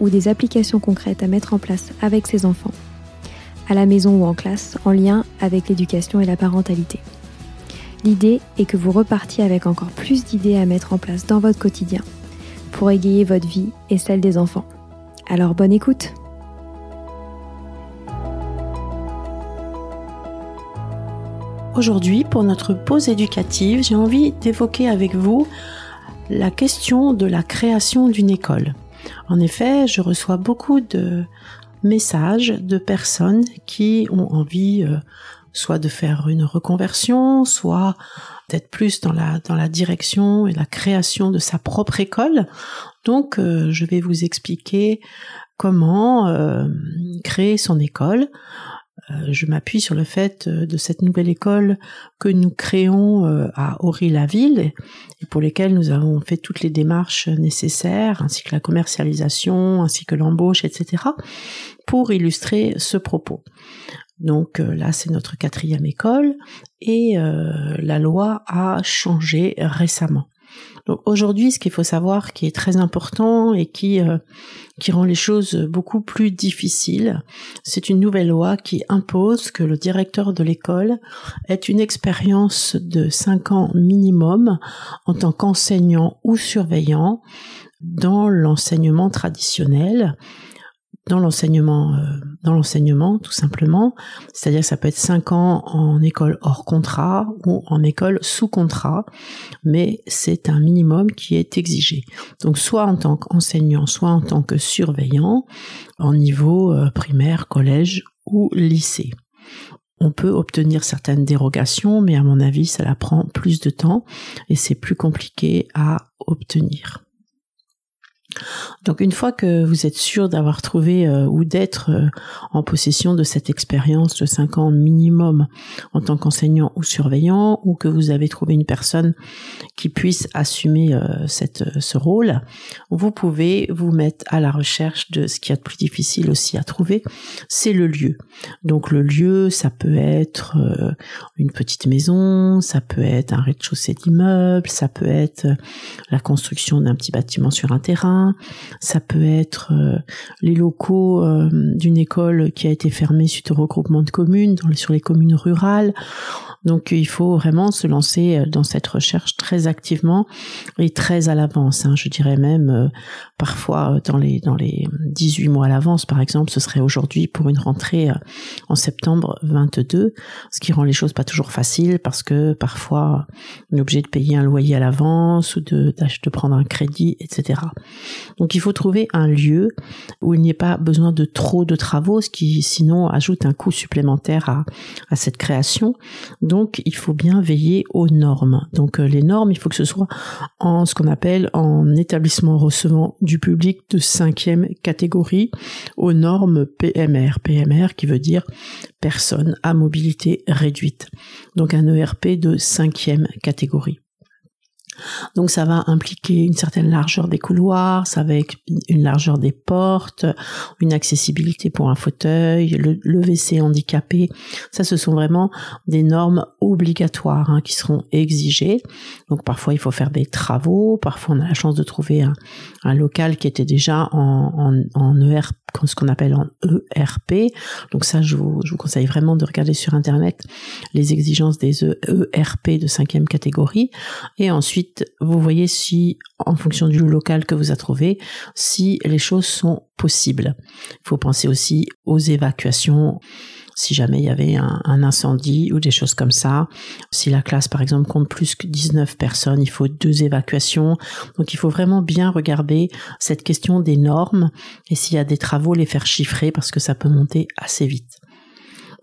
ou 0.00 0.08
des 0.08 0.28
applications 0.28 0.80
concrètes 0.80 1.22
à 1.22 1.26
mettre 1.26 1.54
en 1.54 1.58
place 1.58 1.92
avec 2.02 2.26
ses 2.26 2.46
enfants, 2.46 2.72
à 3.68 3.74
la 3.74 3.86
maison 3.86 4.20
ou 4.20 4.24
en 4.24 4.34
classe, 4.34 4.78
en 4.84 4.92
lien 4.92 5.24
avec 5.40 5.68
l'éducation 5.68 6.20
et 6.20 6.26
la 6.26 6.36
parentalité. 6.36 7.00
L'idée 8.04 8.40
est 8.58 8.66
que 8.66 8.76
vous 8.76 8.92
repartiez 8.92 9.44
avec 9.44 9.66
encore 9.66 9.88
plus 9.88 10.24
d'idées 10.24 10.56
à 10.56 10.66
mettre 10.66 10.92
en 10.92 10.98
place 10.98 11.26
dans 11.26 11.38
votre 11.38 11.58
quotidien 11.58 12.02
pour 12.70 12.90
égayer 12.90 13.24
votre 13.24 13.48
vie 13.48 13.70
et 13.88 13.98
celle 13.98 14.20
des 14.20 14.36
enfants. 14.36 14.66
Alors 15.28 15.54
bonne 15.54 15.72
écoute 15.72 16.12
Aujourd'hui, 21.76 22.22
pour 22.22 22.44
notre 22.44 22.72
pause 22.72 23.08
éducative, 23.08 23.82
j'ai 23.82 23.96
envie 23.96 24.30
d'évoquer 24.32 24.88
avec 24.88 25.16
vous 25.16 25.48
la 26.30 26.50
question 26.52 27.14
de 27.14 27.26
la 27.26 27.42
création 27.42 28.08
d'une 28.08 28.30
école. 28.30 28.74
En 29.28 29.40
effet, 29.40 29.86
je 29.86 30.00
reçois 30.00 30.36
beaucoup 30.36 30.80
de 30.80 31.24
messages 31.82 32.48
de 32.48 32.78
personnes 32.78 33.44
qui 33.66 34.08
ont 34.10 34.32
envie 34.32 34.84
euh, 34.84 34.96
soit 35.52 35.78
de 35.78 35.88
faire 35.88 36.28
une 36.28 36.44
reconversion, 36.44 37.44
soit 37.44 37.96
d'être 38.48 38.70
plus 38.70 39.00
dans 39.00 39.12
la 39.12 39.68
direction 39.68 40.46
et 40.46 40.52
la 40.52 40.66
création 40.66 41.30
de 41.30 41.38
sa 41.38 41.58
propre 41.58 42.00
école. 42.00 42.46
Donc 43.04 43.38
euh, 43.38 43.70
je 43.70 43.84
vais 43.84 44.00
vous 44.00 44.24
expliquer 44.24 45.00
comment 45.56 46.28
euh, 46.28 46.66
créer 47.22 47.56
son 47.56 47.78
école 47.78 48.28
je 49.28 49.46
m'appuie 49.46 49.80
sur 49.80 49.94
le 49.94 50.04
fait 50.04 50.46
euh, 50.46 50.66
de 50.66 50.76
cette 50.76 51.02
nouvelle 51.02 51.28
école 51.28 51.78
que 52.18 52.28
nous 52.28 52.50
créons 52.50 53.26
euh, 53.26 53.48
à 53.54 53.82
Aury-la-Ville 53.84 54.72
et 55.20 55.26
pour 55.26 55.40
lesquelles 55.40 55.74
nous 55.74 55.90
avons 55.90 56.20
fait 56.20 56.36
toutes 56.36 56.60
les 56.60 56.70
démarches 56.70 57.28
nécessaires, 57.28 58.22
ainsi 58.22 58.42
que 58.42 58.54
la 58.54 58.60
commercialisation, 58.60 59.82
ainsi 59.82 60.04
que 60.04 60.14
l'embauche, 60.14 60.64
etc., 60.64 61.02
pour 61.86 62.12
illustrer 62.12 62.74
ce 62.78 62.96
propos. 62.96 63.42
Donc 64.18 64.58
là, 64.58 64.92
c'est 64.92 65.10
notre 65.10 65.36
quatrième 65.36 65.84
école 65.84 66.34
et 66.80 67.16
la 67.16 67.98
loi 67.98 68.42
a 68.46 68.80
changé 68.82 69.54
récemment. 69.58 70.28
Donc 70.86 71.00
aujourd'hui, 71.06 71.50
ce 71.50 71.58
qu'il 71.58 71.72
faut 71.72 71.82
savoir 71.82 72.32
qui 72.32 72.46
est 72.46 72.54
très 72.54 72.76
important 72.76 73.54
et 73.54 73.66
qui 73.66 74.00
euh, 74.00 74.18
qui 74.80 74.92
rend 74.92 75.04
les 75.04 75.14
choses 75.14 75.54
beaucoup 75.54 76.00
plus 76.00 76.30
difficiles, 76.30 77.22
c'est 77.62 77.88
une 77.88 78.00
nouvelle 78.00 78.28
loi 78.28 78.56
qui 78.56 78.82
impose 78.88 79.50
que 79.50 79.62
le 79.62 79.76
directeur 79.76 80.32
de 80.32 80.42
l'école 80.42 80.98
ait 81.48 81.54
une 81.54 81.80
expérience 81.80 82.76
de 82.76 83.08
5 83.08 83.52
ans 83.52 83.70
minimum 83.74 84.58
en 85.06 85.14
tant 85.14 85.32
qu'enseignant 85.32 86.18
ou 86.24 86.36
surveillant 86.36 87.22
dans 87.80 88.28
l'enseignement 88.28 89.10
traditionnel 89.10 90.16
dans 91.06 91.18
l'enseignement, 91.18 91.94
euh, 91.94 92.18
dans 92.42 92.54
l'enseignement 92.54 93.18
tout 93.18 93.32
simplement. 93.32 93.94
C'est-à-dire 94.32 94.64
ça 94.64 94.76
peut 94.76 94.88
être 94.88 94.96
cinq 94.96 95.32
ans 95.32 95.62
en 95.66 96.00
école 96.02 96.38
hors 96.40 96.64
contrat 96.64 97.28
ou 97.46 97.62
en 97.66 97.82
école 97.82 98.18
sous 98.22 98.48
contrat, 98.48 99.04
mais 99.62 100.02
c'est 100.06 100.48
un 100.48 100.60
minimum 100.60 101.10
qui 101.12 101.36
est 101.36 101.58
exigé. 101.58 102.04
Donc 102.42 102.58
soit 102.58 102.86
en 102.86 102.96
tant 102.96 103.16
qu'enseignant, 103.16 103.86
soit 103.86 104.10
en 104.10 104.20
tant 104.20 104.42
que 104.42 104.56
surveillant, 104.56 105.44
en 105.98 106.14
niveau 106.14 106.72
euh, 106.72 106.90
primaire, 106.90 107.48
collège 107.48 108.04
ou 108.26 108.50
lycée. 108.54 109.10
On 110.00 110.10
peut 110.10 110.30
obtenir 110.30 110.84
certaines 110.84 111.24
dérogations, 111.24 112.00
mais 112.00 112.16
à 112.16 112.22
mon 112.22 112.40
avis, 112.40 112.66
ça 112.66 112.84
la 112.84 112.94
prend 112.94 113.24
plus 113.26 113.60
de 113.60 113.70
temps 113.70 114.04
et 114.48 114.56
c'est 114.56 114.74
plus 114.74 114.96
compliqué 114.96 115.68
à 115.74 116.08
obtenir. 116.26 117.03
Donc 118.84 119.00
une 119.00 119.12
fois 119.12 119.32
que 119.32 119.64
vous 119.64 119.86
êtes 119.86 119.96
sûr 119.96 120.28
d'avoir 120.28 120.62
trouvé 120.62 121.06
euh, 121.06 121.26
ou 121.26 121.44
d'être 121.44 121.90
euh, 121.90 122.08
en 122.52 122.62
possession 122.62 123.14
de 123.14 123.22
cette 123.22 123.50
expérience 123.50 124.16
de 124.16 124.26
5 124.26 124.58
ans 124.58 124.70
minimum 124.70 125.46
en 125.92 126.00
tant 126.00 126.16
qu'enseignant 126.16 126.72
ou 126.76 126.82
surveillant, 126.82 127.60
ou 127.64 127.74
que 127.74 127.88
vous 127.88 128.10
avez 128.10 128.28
trouvé 128.28 128.54
une 128.54 128.64
personne 128.64 129.14
qui 129.76 129.88
puisse 129.88 130.28
assumer 130.34 130.94
euh, 130.94 131.26
cette, 131.26 131.64
ce 131.80 131.98
rôle, 131.98 132.42
vous 132.90 133.10
pouvez 133.10 133.68
vous 133.70 133.90
mettre 133.90 134.24
à 134.28 134.40
la 134.40 134.50
recherche 134.50 135.10
de 135.10 135.26
ce 135.26 135.40
qui 135.40 135.52
est 135.52 135.56
de 135.56 135.60
plus 135.60 135.76
difficile 135.76 136.30
aussi 136.30 136.56
à 136.56 136.64
trouver, 136.64 137.02
c'est 137.48 137.72
le 137.72 137.86
lieu. 137.86 138.16
Donc 138.62 138.90
le 138.90 139.02
lieu, 139.02 139.50
ça 139.50 139.70
peut 139.70 139.96
être 139.96 140.56
une 141.36 141.50
petite 141.50 141.86
maison, 141.86 142.60
ça 142.60 142.80
peut 142.80 143.02
être 143.02 143.32
un 143.32 143.40
rez-de-chaussée 143.40 143.94
d'immeuble, 143.94 144.68
ça 144.68 144.88
peut 144.88 145.06
être 145.06 145.46
la 146.10 146.20
construction 146.20 146.80
d'un 146.80 146.94
petit 146.94 147.12
bâtiment 147.12 147.50
sur 147.50 147.72
un 147.72 147.78
terrain, 147.78 148.23
ça 148.80 149.00
peut 149.00 149.24
être 149.24 149.72
euh, 149.72 149.98
les 150.42 150.54
locaux 150.54 151.22
euh, 151.22 151.48
d'une 151.52 151.96
école 151.96 152.52
qui 152.52 152.66
a 152.66 152.70
été 152.70 152.90
fermée 152.90 153.26
suite 153.26 153.50
au 153.50 153.54
regroupement 153.54 154.02
de 154.02 154.10
communes 154.10 154.56
sur 154.74 154.92
les 154.92 155.00
communes 155.00 155.34
rurales. 155.34 155.94
Donc 156.64 156.92
il 156.92 157.06
faut 157.06 157.36
vraiment 157.36 157.70
se 157.70 157.86
lancer 157.86 158.38
euh, 158.38 158.46
dans 158.46 158.64
cette 158.64 158.86
recherche 158.86 159.36
très 159.36 159.66
activement 159.66 160.26
et 160.78 160.90
très 160.90 161.28
à 161.28 161.34
l'avance. 161.34 161.86
Hein. 161.86 161.94
Je 161.96 162.08
dirais 162.08 162.36
même 162.36 162.70
euh, 162.70 162.88
parfois 163.38 163.98
dans 164.04 164.16
les 164.16 164.40
dans 164.40 164.54
les 164.54 164.86
18 165.06 165.48
mois 165.48 165.66
à 165.66 165.68
l'avance, 165.68 166.06
par 166.06 166.20
exemple, 166.20 166.50
ce 166.50 166.60
serait 166.60 166.80
aujourd'hui 166.80 167.26
pour 167.26 167.48
une 167.48 167.58
rentrée 167.58 168.08
en 168.68 168.74
septembre 168.74 169.38
22, 169.42 170.14
ce 170.50 170.60
qui 170.60 170.72
rend 170.72 170.84
les 170.84 170.92
choses 170.92 171.12
pas 171.12 171.24
toujours 171.24 171.50
faciles 171.50 171.98
parce 171.98 172.22
que 172.22 172.52
parfois 172.54 173.26
on 173.70 173.76
est 173.76 173.80
obligé 173.80 174.02
de 174.02 174.08
payer 174.08 174.36
un 174.36 174.42
loyer 174.42 174.76
à 174.76 174.80
l'avance 174.80 175.56
ou 175.56 175.60
de, 175.60 175.94
de 175.96 176.30
prendre 176.30 176.54
un 176.54 176.64
crédit, 176.64 177.16
etc. 177.20 177.60
Donc 178.38 178.54
il 178.54 178.60
faut 178.60 178.72
trouver 178.72 179.08
un 179.12 179.26
lieu 179.26 179.68
où 180.20 180.34
il 180.34 180.40
n'y 180.40 180.50
ait 180.50 180.54
pas 180.54 180.76
besoin 180.76 181.12
de 181.12 181.24
trop 181.24 181.64
de 181.64 181.76
travaux, 181.76 182.20
ce 182.20 182.30
qui 182.30 182.62
sinon 182.62 183.08
ajoute 183.08 183.46
un 183.46 183.52
coût 183.52 183.70
supplémentaire 183.70 184.48
à, 184.48 184.64
à 185.10 185.16
cette 185.16 185.36
création. 185.36 185.94
Il 186.84 186.94
faut 186.94 187.14
bien 187.14 187.40
veiller 187.40 187.84
aux 187.90 188.08
normes. 188.08 188.66
Donc 188.72 189.00
euh, 189.00 189.06
les 189.06 189.22
normes, 189.22 189.52
il 189.52 189.58
faut 189.58 189.68
que 189.68 189.74
ce 189.74 189.84
soit 189.84 190.06
en 190.58 190.86
ce 190.86 190.94
qu'on 190.94 191.08
appelle 191.08 191.50
en 191.52 191.94
établissement 191.96 192.58
recevant 192.58 193.16
du 193.20 193.38
public 193.38 193.78
de 193.90 193.98
cinquième 193.98 194.68
catégorie 194.82 195.50
aux 195.96 196.12
normes 196.12 196.66
PMR. 196.66 197.40
PMR 197.42 197.88
qui 197.96 198.06
veut 198.06 198.18
dire 198.18 198.44
personne 199.00 199.56
à 199.62 199.74
mobilité 199.74 200.42
réduite. 200.48 201.08
Donc 201.56 201.74
un 201.74 201.86
ERP 201.86 202.28
de 202.38 202.56
cinquième 202.56 203.26
catégorie. 203.42 204.00
Donc 205.34 205.50
ça 205.50 205.64
va 205.64 205.84
impliquer 205.86 206.44
une 206.44 206.54
certaine 206.54 206.90
largeur 206.90 207.28
des 207.28 207.38
couloirs, 207.38 208.06
ça 208.06 208.22
va 208.22 208.34
être 208.34 208.56
une 208.88 209.02
largeur 209.02 209.38
des 209.38 209.52
portes, 209.52 210.26
une 210.80 210.92
accessibilité 210.92 211.70
pour 211.70 211.90
un 211.90 211.94
fauteuil, 211.94 212.68
le, 212.68 213.00
WC 213.04 213.60
handicapé. 213.60 214.28
Ça, 214.70 214.84
ce 214.84 214.96
sont 214.96 215.12
vraiment 215.12 215.50
des 215.86 216.02
normes 216.02 216.46
obligatoires 216.60 217.50
hein, 217.50 217.60
qui 217.62 217.74
seront 217.74 218.04
exigées. 218.12 218.82
Donc 219.28 219.44
parfois 219.44 219.72
il 219.72 219.78
faut 219.78 219.90
faire 219.90 220.10
des 220.10 220.26
travaux, 220.26 220.98
parfois 220.98 221.36
on 221.36 221.40
a 221.40 221.48
la 221.48 221.54
chance 221.54 221.74
de 221.74 221.82
trouver 221.82 222.22
un, 222.22 222.94
local 222.94 223.36
qui 223.36 223.46
était 223.46 223.64
déjà 223.64 224.08
en, 224.12 224.74
ERP, 225.20 225.54
ce 225.84 225.94
qu'on 225.94 226.08
appelle 226.08 226.34
en 226.34 226.46
ERP. 226.94 227.52
Donc 227.92 228.04
ça, 228.04 228.22
je 228.22 228.36
vous, 228.36 228.60
conseille 228.78 229.06
vraiment 229.06 229.36
de 229.36 229.44
regarder 229.44 229.74
sur 229.74 229.94
internet 229.94 230.42
les 230.92 231.12
exigences 231.12 231.58
des 231.58 231.84
ERP 232.32 232.78
de 232.80 232.86
cinquième 232.86 233.26
catégorie. 233.26 233.90
Et 234.38 234.50
ensuite 234.50 234.83
vous 235.20 235.40
voyez 235.40 235.66
si, 235.66 236.18
en 236.38 236.56
fonction 236.56 236.88
du 236.88 236.98
local 236.98 237.44
que 237.46 237.54
vous 237.54 237.70
avez 237.70 237.78
trouvé, 237.78 238.18
si 238.54 238.98
les 239.04 239.18
choses 239.18 239.46
sont 239.46 239.82
possibles. 239.96 240.56
Il 240.92 241.08
faut 241.08 241.18
penser 241.18 241.48
aussi 241.48 241.86
aux 242.04 242.18
évacuations 242.18 243.20
si 243.76 243.94
jamais 243.94 244.18
il 244.18 244.24
y 244.24 244.30
avait 244.30 244.56
un, 244.56 245.02
incendie 245.02 245.72
ou 245.72 245.80
des 245.80 245.90
choses 245.90 246.14
comme 246.14 246.30
ça. 246.30 246.68
Si 247.10 247.30
la 247.30 247.42
classe, 247.42 247.68
par 247.68 247.82
exemple, 247.82 248.08
compte 248.08 248.28
plus 248.28 248.54
que 248.54 248.66
19 248.66 249.16
personnes, 249.16 249.60
il 249.60 249.68
faut 249.68 249.88
deux 249.88 250.22
évacuations. 250.22 250.96
Donc, 251.36 251.52
il 251.52 251.56
faut 251.56 251.68
vraiment 251.68 252.00
bien 252.00 252.30
regarder 252.30 252.88
cette 253.18 253.42
question 253.42 253.80
des 253.80 253.96
normes 253.96 254.50
et 254.90 254.94
s'il 254.94 255.16
y 255.16 255.18
a 255.18 255.24
des 255.24 255.38
travaux, 255.38 255.74
les 255.74 255.86
faire 255.86 256.06
chiffrer 256.06 256.52
parce 256.52 256.70
que 256.70 256.80
ça 256.80 256.94
peut 256.94 257.08
monter 257.08 257.48
assez 257.56 257.86
vite 257.86 258.20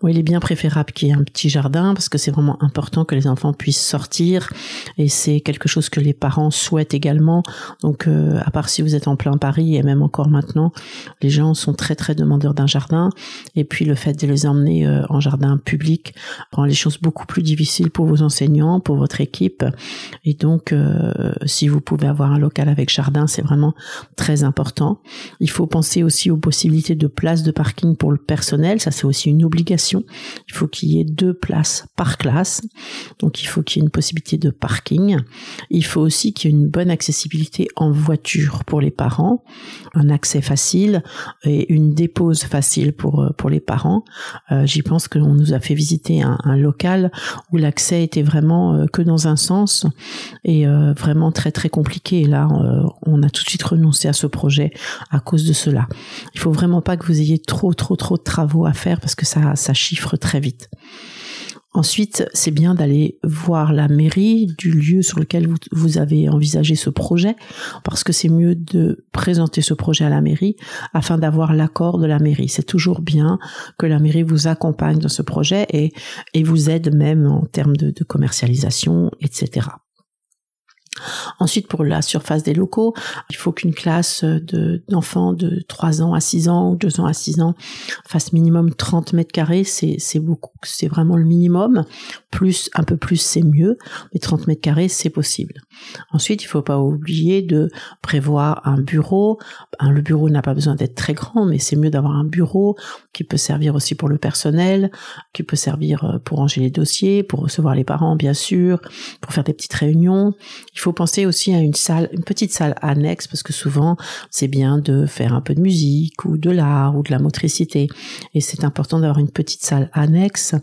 il 0.08 0.18
est 0.18 0.22
bien 0.22 0.40
préférable 0.40 0.92
qu'il 0.92 1.08
y 1.08 1.10
ait 1.10 1.14
un 1.14 1.22
petit 1.22 1.48
jardin 1.48 1.94
parce 1.94 2.08
que 2.08 2.18
c'est 2.18 2.30
vraiment 2.30 2.62
important 2.62 3.04
que 3.04 3.14
les 3.14 3.26
enfants 3.26 3.52
puissent 3.52 3.84
sortir 3.84 4.52
et 4.98 5.08
c'est 5.08 5.40
quelque 5.40 5.68
chose 5.68 5.88
que 5.88 6.00
les 6.00 6.14
parents 6.14 6.50
souhaitent 6.50 6.94
également. 6.94 7.42
Donc, 7.82 8.06
euh, 8.06 8.40
à 8.44 8.50
part 8.50 8.68
si 8.68 8.82
vous 8.82 8.94
êtes 8.94 9.08
en 9.08 9.16
plein 9.16 9.36
Paris 9.36 9.76
et 9.76 9.82
même 9.82 10.02
encore 10.02 10.28
maintenant, 10.28 10.72
les 11.20 11.30
gens 11.30 11.54
sont 11.54 11.74
très 11.74 11.94
très 11.94 12.14
demandeurs 12.14 12.54
d'un 12.54 12.66
jardin. 12.66 13.10
Et 13.54 13.64
puis 13.64 13.84
le 13.84 13.94
fait 13.94 14.14
de 14.14 14.26
les 14.26 14.46
emmener 14.46 14.86
euh, 14.86 15.02
en 15.08 15.20
jardin 15.20 15.58
public 15.58 16.14
rend 16.52 16.64
les 16.64 16.74
choses 16.74 16.98
beaucoup 16.98 17.26
plus 17.26 17.42
difficiles 17.42 17.90
pour 17.90 18.06
vos 18.06 18.22
enseignants, 18.22 18.80
pour 18.80 18.96
votre 18.96 19.20
équipe. 19.20 19.64
Et 20.24 20.34
donc, 20.34 20.72
euh, 20.72 21.32
si 21.46 21.68
vous 21.68 21.80
pouvez 21.80 22.06
avoir 22.06 22.32
un 22.32 22.38
local 22.38 22.68
avec 22.68 22.90
jardin, 22.90 23.26
c'est 23.26 23.42
vraiment 23.42 23.74
très 24.16 24.44
important. 24.44 25.00
Il 25.40 25.50
faut 25.50 25.66
penser 25.66 26.02
aussi 26.02 26.30
aux 26.30 26.36
possibilités 26.36 26.94
de 26.94 27.06
places 27.06 27.42
de 27.42 27.50
parking 27.50 27.96
pour 27.96 28.10
le 28.10 28.18
personnel. 28.18 28.80
Ça, 28.80 28.90
c'est 28.90 29.04
aussi 29.04 29.30
une 29.30 29.44
obligation 29.44 29.91
il 30.48 30.54
faut 30.54 30.66
qu'il 30.66 30.90
y 30.90 31.00
ait 31.00 31.04
deux 31.04 31.34
places 31.34 31.86
par 31.96 32.18
classe. 32.18 32.62
Donc 33.18 33.42
il 33.42 33.46
faut 33.46 33.62
qu'il 33.62 33.80
y 33.80 33.82
ait 33.82 33.86
une 33.86 33.90
possibilité 33.90 34.38
de 34.38 34.50
parking. 34.50 35.18
Il 35.70 35.84
faut 35.84 36.00
aussi 36.00 36.32
qu'il 36.32 36.50
y 36.50 36.54
ait 36.54 36.56
une 36.56 36.68
bonne 36.68 36.90
accessibilité 36.90 37.68
en 37.76 37.90
voiture 37.90 38.64
pour 38.64 38.80
les 38.80 38.90
parents, 38.90 39.44
un 39.94 40.10
accès 40.10 40.40
facile 40.40 41.02
et 41.44 41.72
une 41.72 41.94
dépose 41.94 42.42
facile 42.44 42.92
pour, 42.92 43.26
pour 43.36 43.50
les 43.50 43.60
parents. 43.60 44.04
Euh, 44.50 44.66
j'y 44.66 44.82
pense 44.82 45.08
qu'on 45.08 45.34
nous 45.34 45.52
a 45.52 45.60
fait 45.60 45.74
visiter 45.74 46.22
un, 46.22 46.56
local 46.56 47.10
où 47.50 47.56
l'accès 47.56 48.04
était 48.04 48.22
vraiment 48.22 48.74
euh, 48.74 48.86
que 48.86 49.02
dans 49.02 49.26
un 49.26 49.36
sens 49.36 49.86
et 50.44 50.66
euh, 50.66 50.92
vraiment 50.92 51.32
très 51.32 51.50
très 51.50 51.68
compliqué. 51.68 52.20
Et 52.20 52.26
là, 52.26 52.48
on 53.02 53.22
a 53.22 53.30
tout 53.30 53.42
de 53.42 53.48
suite 53.48 53.62
renoncé 53.62 54.08
à 54.08 54.12
ce 54.12 54.26
projet 54.26 54.72
à 55.10 55.20
cause 55.20 55.46
de 55.46 55.52
cela. 55.52 55.88
Il 56.34 56.40
faut 56.40 56.52
vraiment 56.52 56.82
pas 56.82 56.96
que 56.96 57.06
vous 57.06 57.20
ayez 57.20 57.38
trop 57.38 57.74
trop 57.74 57.96
trop 57.96 58.16
de 58.16 58.22
travaux 58.22 58.66
à 58.66 58.72
faire 58.72 59.00
parce 59.00 59.14
que 59.14 59.26
ça 59.26 59.56
ça 59.56 59.72
chiffre 59.82 60.16
très 60.16 60.40
vite. 60.40 60.70
Ensuite, 61.74 62.28
c'est 62.34 62.50
bien 62.50 62.74
d'aller 62.74 63.18
voir 63.24 63.72
la 63.72 63.88
mairie 63.88 64.46
du 64.58 64.72
lieu 64.72 65.00
sur 65.00 65.18
lequel 65.18 65.48
vous, 65.72 65.96
avez 65.96 66.28
envisagé 66.28 66.74
ce 66.74 66.90
projet, 66.90 67.34
parce 67.82 68.04
que 68.04 68.12
c'est 68.12 68.28
mieux 68.28 68.54
de 68.54 69.06
présenter 69.12 69.62
ce 69.62 69.72
projet 69.72 70.04
à 70.04 70.10
la 70.10 70.20
mairie 70.20 70.56
afin 70.92 71.16
d'avoir 71.16 71.54
l'accord 71.54 71.98
de 71.98 72.06
la 72.06 72.18
mairie. 72.18 72.50
C'est 72.50 72.62
toujours 72.62 73.00
bien 73.00 73.38
que 73.78 73.86
la 73.86 73.98
mairie 73.98 74.22
vous 74.22 74.48
accompagne 74.48 74.98
dans 74.98 75.08
ce 75.08 75.22
projet 75.22 75.66
et, 75.70 76.42
vous 76.44 76.68
aide 76.68 76.94
même 76.94 77.26
en 77.26 77.46
termes 77.46 77.76
de 77.76 78.04
commercialisation, 78.04 79.10
etc. 79.22 79.68
Ensuite, 81.38 81.68
pour 81.68 81.84
la 81.84 82.02
surface 82.02 82.42
des 82.42 82.54
locaux, 82.54 82.94
il 83.30 83.36
faut 83.36 83.52
qu'une 83.52 83.74
classe 83.74 84.24
de, 84.24 84.82
d'enfants 84.88 85.32
de 85.32 85.62
3 85.66 86.02
ans 86.02 86.14
à 86.14 86.20
6 86.20 86.48
ans 86.48 86.70
ou 86.70 86.76
2 86.76 87.00
ans 87.00 87.06
à 87.06 87.12
6 87.12 87.40
ans 87.40 87.54
fasse 88.06 88.32
minimum 88.32 88.74
30 88.74 89.12
mètres 89.14 89.32
carrés. 89.32 89.64
C'est, 89.64 89.96
c'est 89.98 90.88
vraiment 90.88 91.16
le 91.16 91.24
minimum. 91.24 91.84
Plus, 92.30 92.70
un 92.74 92.84
peu 92.84 92.96
plus, 92.96 93.16
c'est 93.16 93.42
mieux. 93.42 93.78
Mais 94.12 94.20
30 94.20 94.46
mètres 94.46 94.60
carrés, 94.60 94.88
c'est 94.88 95.10
possible. 95.10 95.54
Ensuite, 96.10 96.42
il 96.42 96.46
faut 96.46 96.62
pas 96.62 96.78
oublier 96.78 97.42
de 97.42 97.70
prévoir 98.00 98.62
un 98.64 98.80
bureau. 98.80 99.38
le 99.80 100.00
bureau 100.00 100.28
n'a 100.30 100.42
pas 100.42 100.54
besoin 100.54 100.74
d'être 100.74 100.94
très 100.94 101.14
grand, 101.14 101.44
mais 101.44 101.58
c'est 101.58 101.76
mieux 101.76 101.90
d'avoir 101.90 102.14
un 102.16 102.24
bureau 102.24 102.76
qui 103.12 103.24
peut 103.24 103.36
servir 103.36 103.74
aussi 103.74 103.94
pour 103.94 104.08
le 104.08 104.18
personnel, 104.18 104.90
qui 105.32 105.42
peut 105.42 105.56
servir 105.56 106.04
euh, 106.04 106.18
pour 106.18 106.38
ranger 106.38 106.60
les 106.60 106.70
dossiers, 106.70 107.22
pour 107.22 107.40
recevoir 107.40 107.74
les 107.74 107.84
parents, 107.84 108.16
bien 108.16 108.34
sûr, 108.34 108.80
pour 109.20 109.32
faire 109.32 109.44
des 109.44 109.52
petites 109.52 109.74
réunions. 109.74 110.34
Il 110.74 110.80
faut 110.80 110.92
penser 110.92 111.26
aussi 111.26 111.52
à 111.54 111.58
une 111.58 111.74
salle, 111.74 112.08
une 112.12 112.24
petite 112.24 112.52
salle 112.52 112.74
annexe, 112.80 113.26
parce 113.26 113.42
que 113.42 113.52
souvent, 113.52 113.96
c'est 114.30 114.48
bien 114.48 114.78
de 114.78 115.06
faire 115.06 115.34
un 115.34 115.40
peu 115.40 115.54
de 115.54 115.60
musique 115.60 116.24
ou 116.24 116.36
de 116.36 116.50
l'art 116.50 116.96
ou 116.96 117.02
de 117.02 117.10
la 117.10 117.18
motricité. 117.18 117.88
Et 118.34 118.40
c'est 118.40 118.64
important 118.64 119.00
d'avoir 119.00 119.18
une 119.18 119.30
petite 119.30 119.62
salle 119.62 119.90
annexe. 119.92 120.54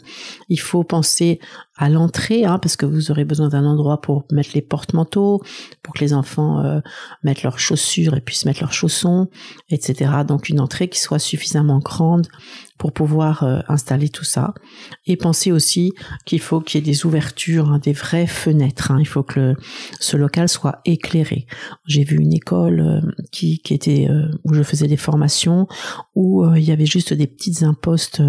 Il 0.49 0.59
faut 0.59 0.83
penser 0.83 1.39
à 1.79 1.87
l'entrée, 1.87 2.43
hein, 2.43 2.59
parce 2.59 2.75
que 2.75 2.85
vous 2.85 3.09
aurez 3.09 3.23
besoin 3.23 3.47
d'un 3.47 3.65
endroit 3.65 4.01
pour 4.01 4.25
mettre 4.31 4.49
les 4.53 4.61
porte-manteaux, 4.61 5.41
pour 5.81 5.93
que 5.93 6.01
les 6.01 6.13
enfants 6.13 6.59
euh, 6.59 6.81
mettent 7.23 7.41
leurs 7.41 7.57
chaussures 7.57 8.15
et 8.15 8.21
puissent 8.21 8.45
mettre 8.45 8.59
leurs 8.59 8.73
chaussons, 8.73 9.29
etc. 9.69 10.11
Donc 10.27 10.49
une 10.49 10.59
entrée 10.59 10.89
qui 10.89 10.99
soit 10.99 11.19
suffisamment 11.19 11.79
grande 11.79 12.27
pour 12.79 12.93
pouvoir 12.93 13.43
euh, 13.43 13.59
installer 13.67 14.09
tout 14.09 14.23
ça. 14.23 14.55
Et 15.05 15.17
pensez 15.17 15.51
aussi 15.51 15.93
qu'il 16.25 16.39
faut 16.39 16.61
qu'il 16.61 16.79
y 16.79 16.83
ait 16.83 16.91
des 16.91 17.05
ouvertures, 17.05 17.69
hein, 17.69 17.79
des 17.79 17.93
vraies 17.93 18.25
fenêtres. 18.25 18.89
Hein. 18.89 18.97
Il 18.99 19.07
faut 19.07 19.21
que 19.21 19.53
ce 19.99 20.17
local 20.17 20.49
soit 20.49 20.81
éclairé. 20.85 21.45
J'ai 21.85 22.03
vu 22.03 22.17
une 22.17 22.33
école 22.33 22.79
euh, 22.79 23.01
qui, 23.31 23.59
qui 23.59 23.75
était 23.75 24.09
où 24.43 24.53
je 24.53 24.63
faisais 24.63 24.87
des 24.87 24.97
formations 24.97 25.67
où 26.15 26.45
il 26.55 26.63
y 26.63 26.71
avait 26.71 26.85
juste 26.85 27.13
des 27.13 27.27
petites 27.27 27.63
impostes 27.63 28.21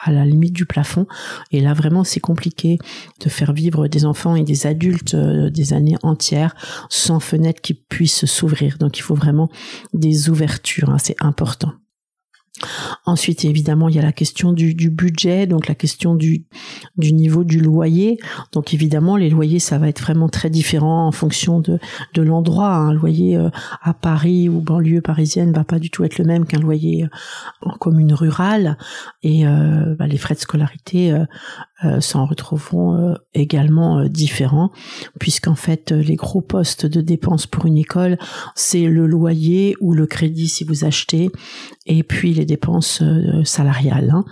à 0.00 0.12
la 0.12 0.24
limite 0.24 0.52
du 0.52 0.66
plafond. 0.66 1.06
Et 1.50 1.60
là 1.60 1.74
vraiment 1.74 2.04
c'est 2.04 2.20
compliqué 2.20 2.78
de 3.20 3.28
faire 3.28 3.52
vivre 3.52 3.88
des 3.88 4.04
enfants 4.04 4.36
et 4.36 4.44
des 4.44 4.66
adultes 4.66 5.14
euh, 5.14 5.50
des 5.50 5.72
années 5.72 5.96
entières 6.02 6.54
sans 6.88 7.20
fenêtres 7.20 7.60
qui 7.60 7.74
puissent 7.74 8.26
s'ouvrir. 8.26 8.78
Donc 8.78 8.98
il 8.98 9.02
faut 9.02 9.14
vraiment 9.14 9.48
des 9.94 10.28
ouvertures, 10.28 10.90
hein, 10.90 10.98
c'est 10.98 11.16
important. 11.20 11.72
Ensuite, 13.06 13.44
évidemment, 13.44 13.88
il 13.88 13.94
y 13.94 13.98
a 13.98 14.02
la 14.02 14.12
question 14.12 14.52
du, 14.52 14.74
budget, 14.90 15.46
donc 15.46 15.68
la 15.68 15.74
question 15.74 16.14
du, 16.14 16.44
du 16.96 17.12
niveau 17.12 17.44
du 17.44 17.60
loyer. 17.60 18.18
Donc 18.52 18.74
évidemment, 18.74 19.16
les 19.16 19.30
loyers, 19.30 19.58
ça 19.58 19.78
va 19.78 19.88
être 19.88 20.02
vraiment 20.02 20.28
très 20.28 20.50
différent 20.50 21.06
en 21.06 21.12
fonction 21.12 21.60
de, 21.60 21.78
de 22.14 22.22
l'endroit. 22.22 22.74
Un 22.74 22.92
loyer 22.92 23.36
euh, 23.36 23.50
à 23.82 23.94
Paris 23.94 24.48
ou 24.48 24.60
banlieue 24.60 25.00
parisienne 25.00 25.52
va 25.52 25.64
pas 25.64 25.78
du 25.78 25.90
tout 25.90 26.04
être 26.04 26.18
le 26.18 26.24
même 26.24 26.46
qu'un 26.46 26.60
loyer 26.60 27.04
euh, 27.04 27.08
en 27.62 27.76
commune 27.76 28.12
rurale. 28.12 28.76
Et 29.22 29.46
euh, 29.46 29.94
bah, 29.98 30.06
les 30.06 30.18
frais 30.18 30.34
de 30.34 30.40
scolarité 30.40 31.14
s'en 32.00 32.26
retrouveront 32.26 33.14
également 33.34 34.04
différents, 34.06 34.72
puisqu'en 35.20 35.54
fait, 35.54 35.92
les 35.92 36.16
gros 36.16 36.40
postes 36.40 36.86
de 36.86 37.00
dépenses 37.00 37.46
pour 37.46 37.66
une 37.66 37.76
école, 37.76 38.18
c'est 38.56 38.86
le 38.86 39.06
loyer 39.06 39.76
ou 39.80 39.94
le 39.94 40.06
crédit 40.06 40.48
si 40.48 40.64
vous 40.64 40.84
achetez 40.84 41.30
et 41.88 42.02
puis 42.02 42.34
les 42.34 42.44
dépenses 42.44 43.02
euh, 43.02 43.42
salariales. 43.44 44.10
Hein. 44.10 44.24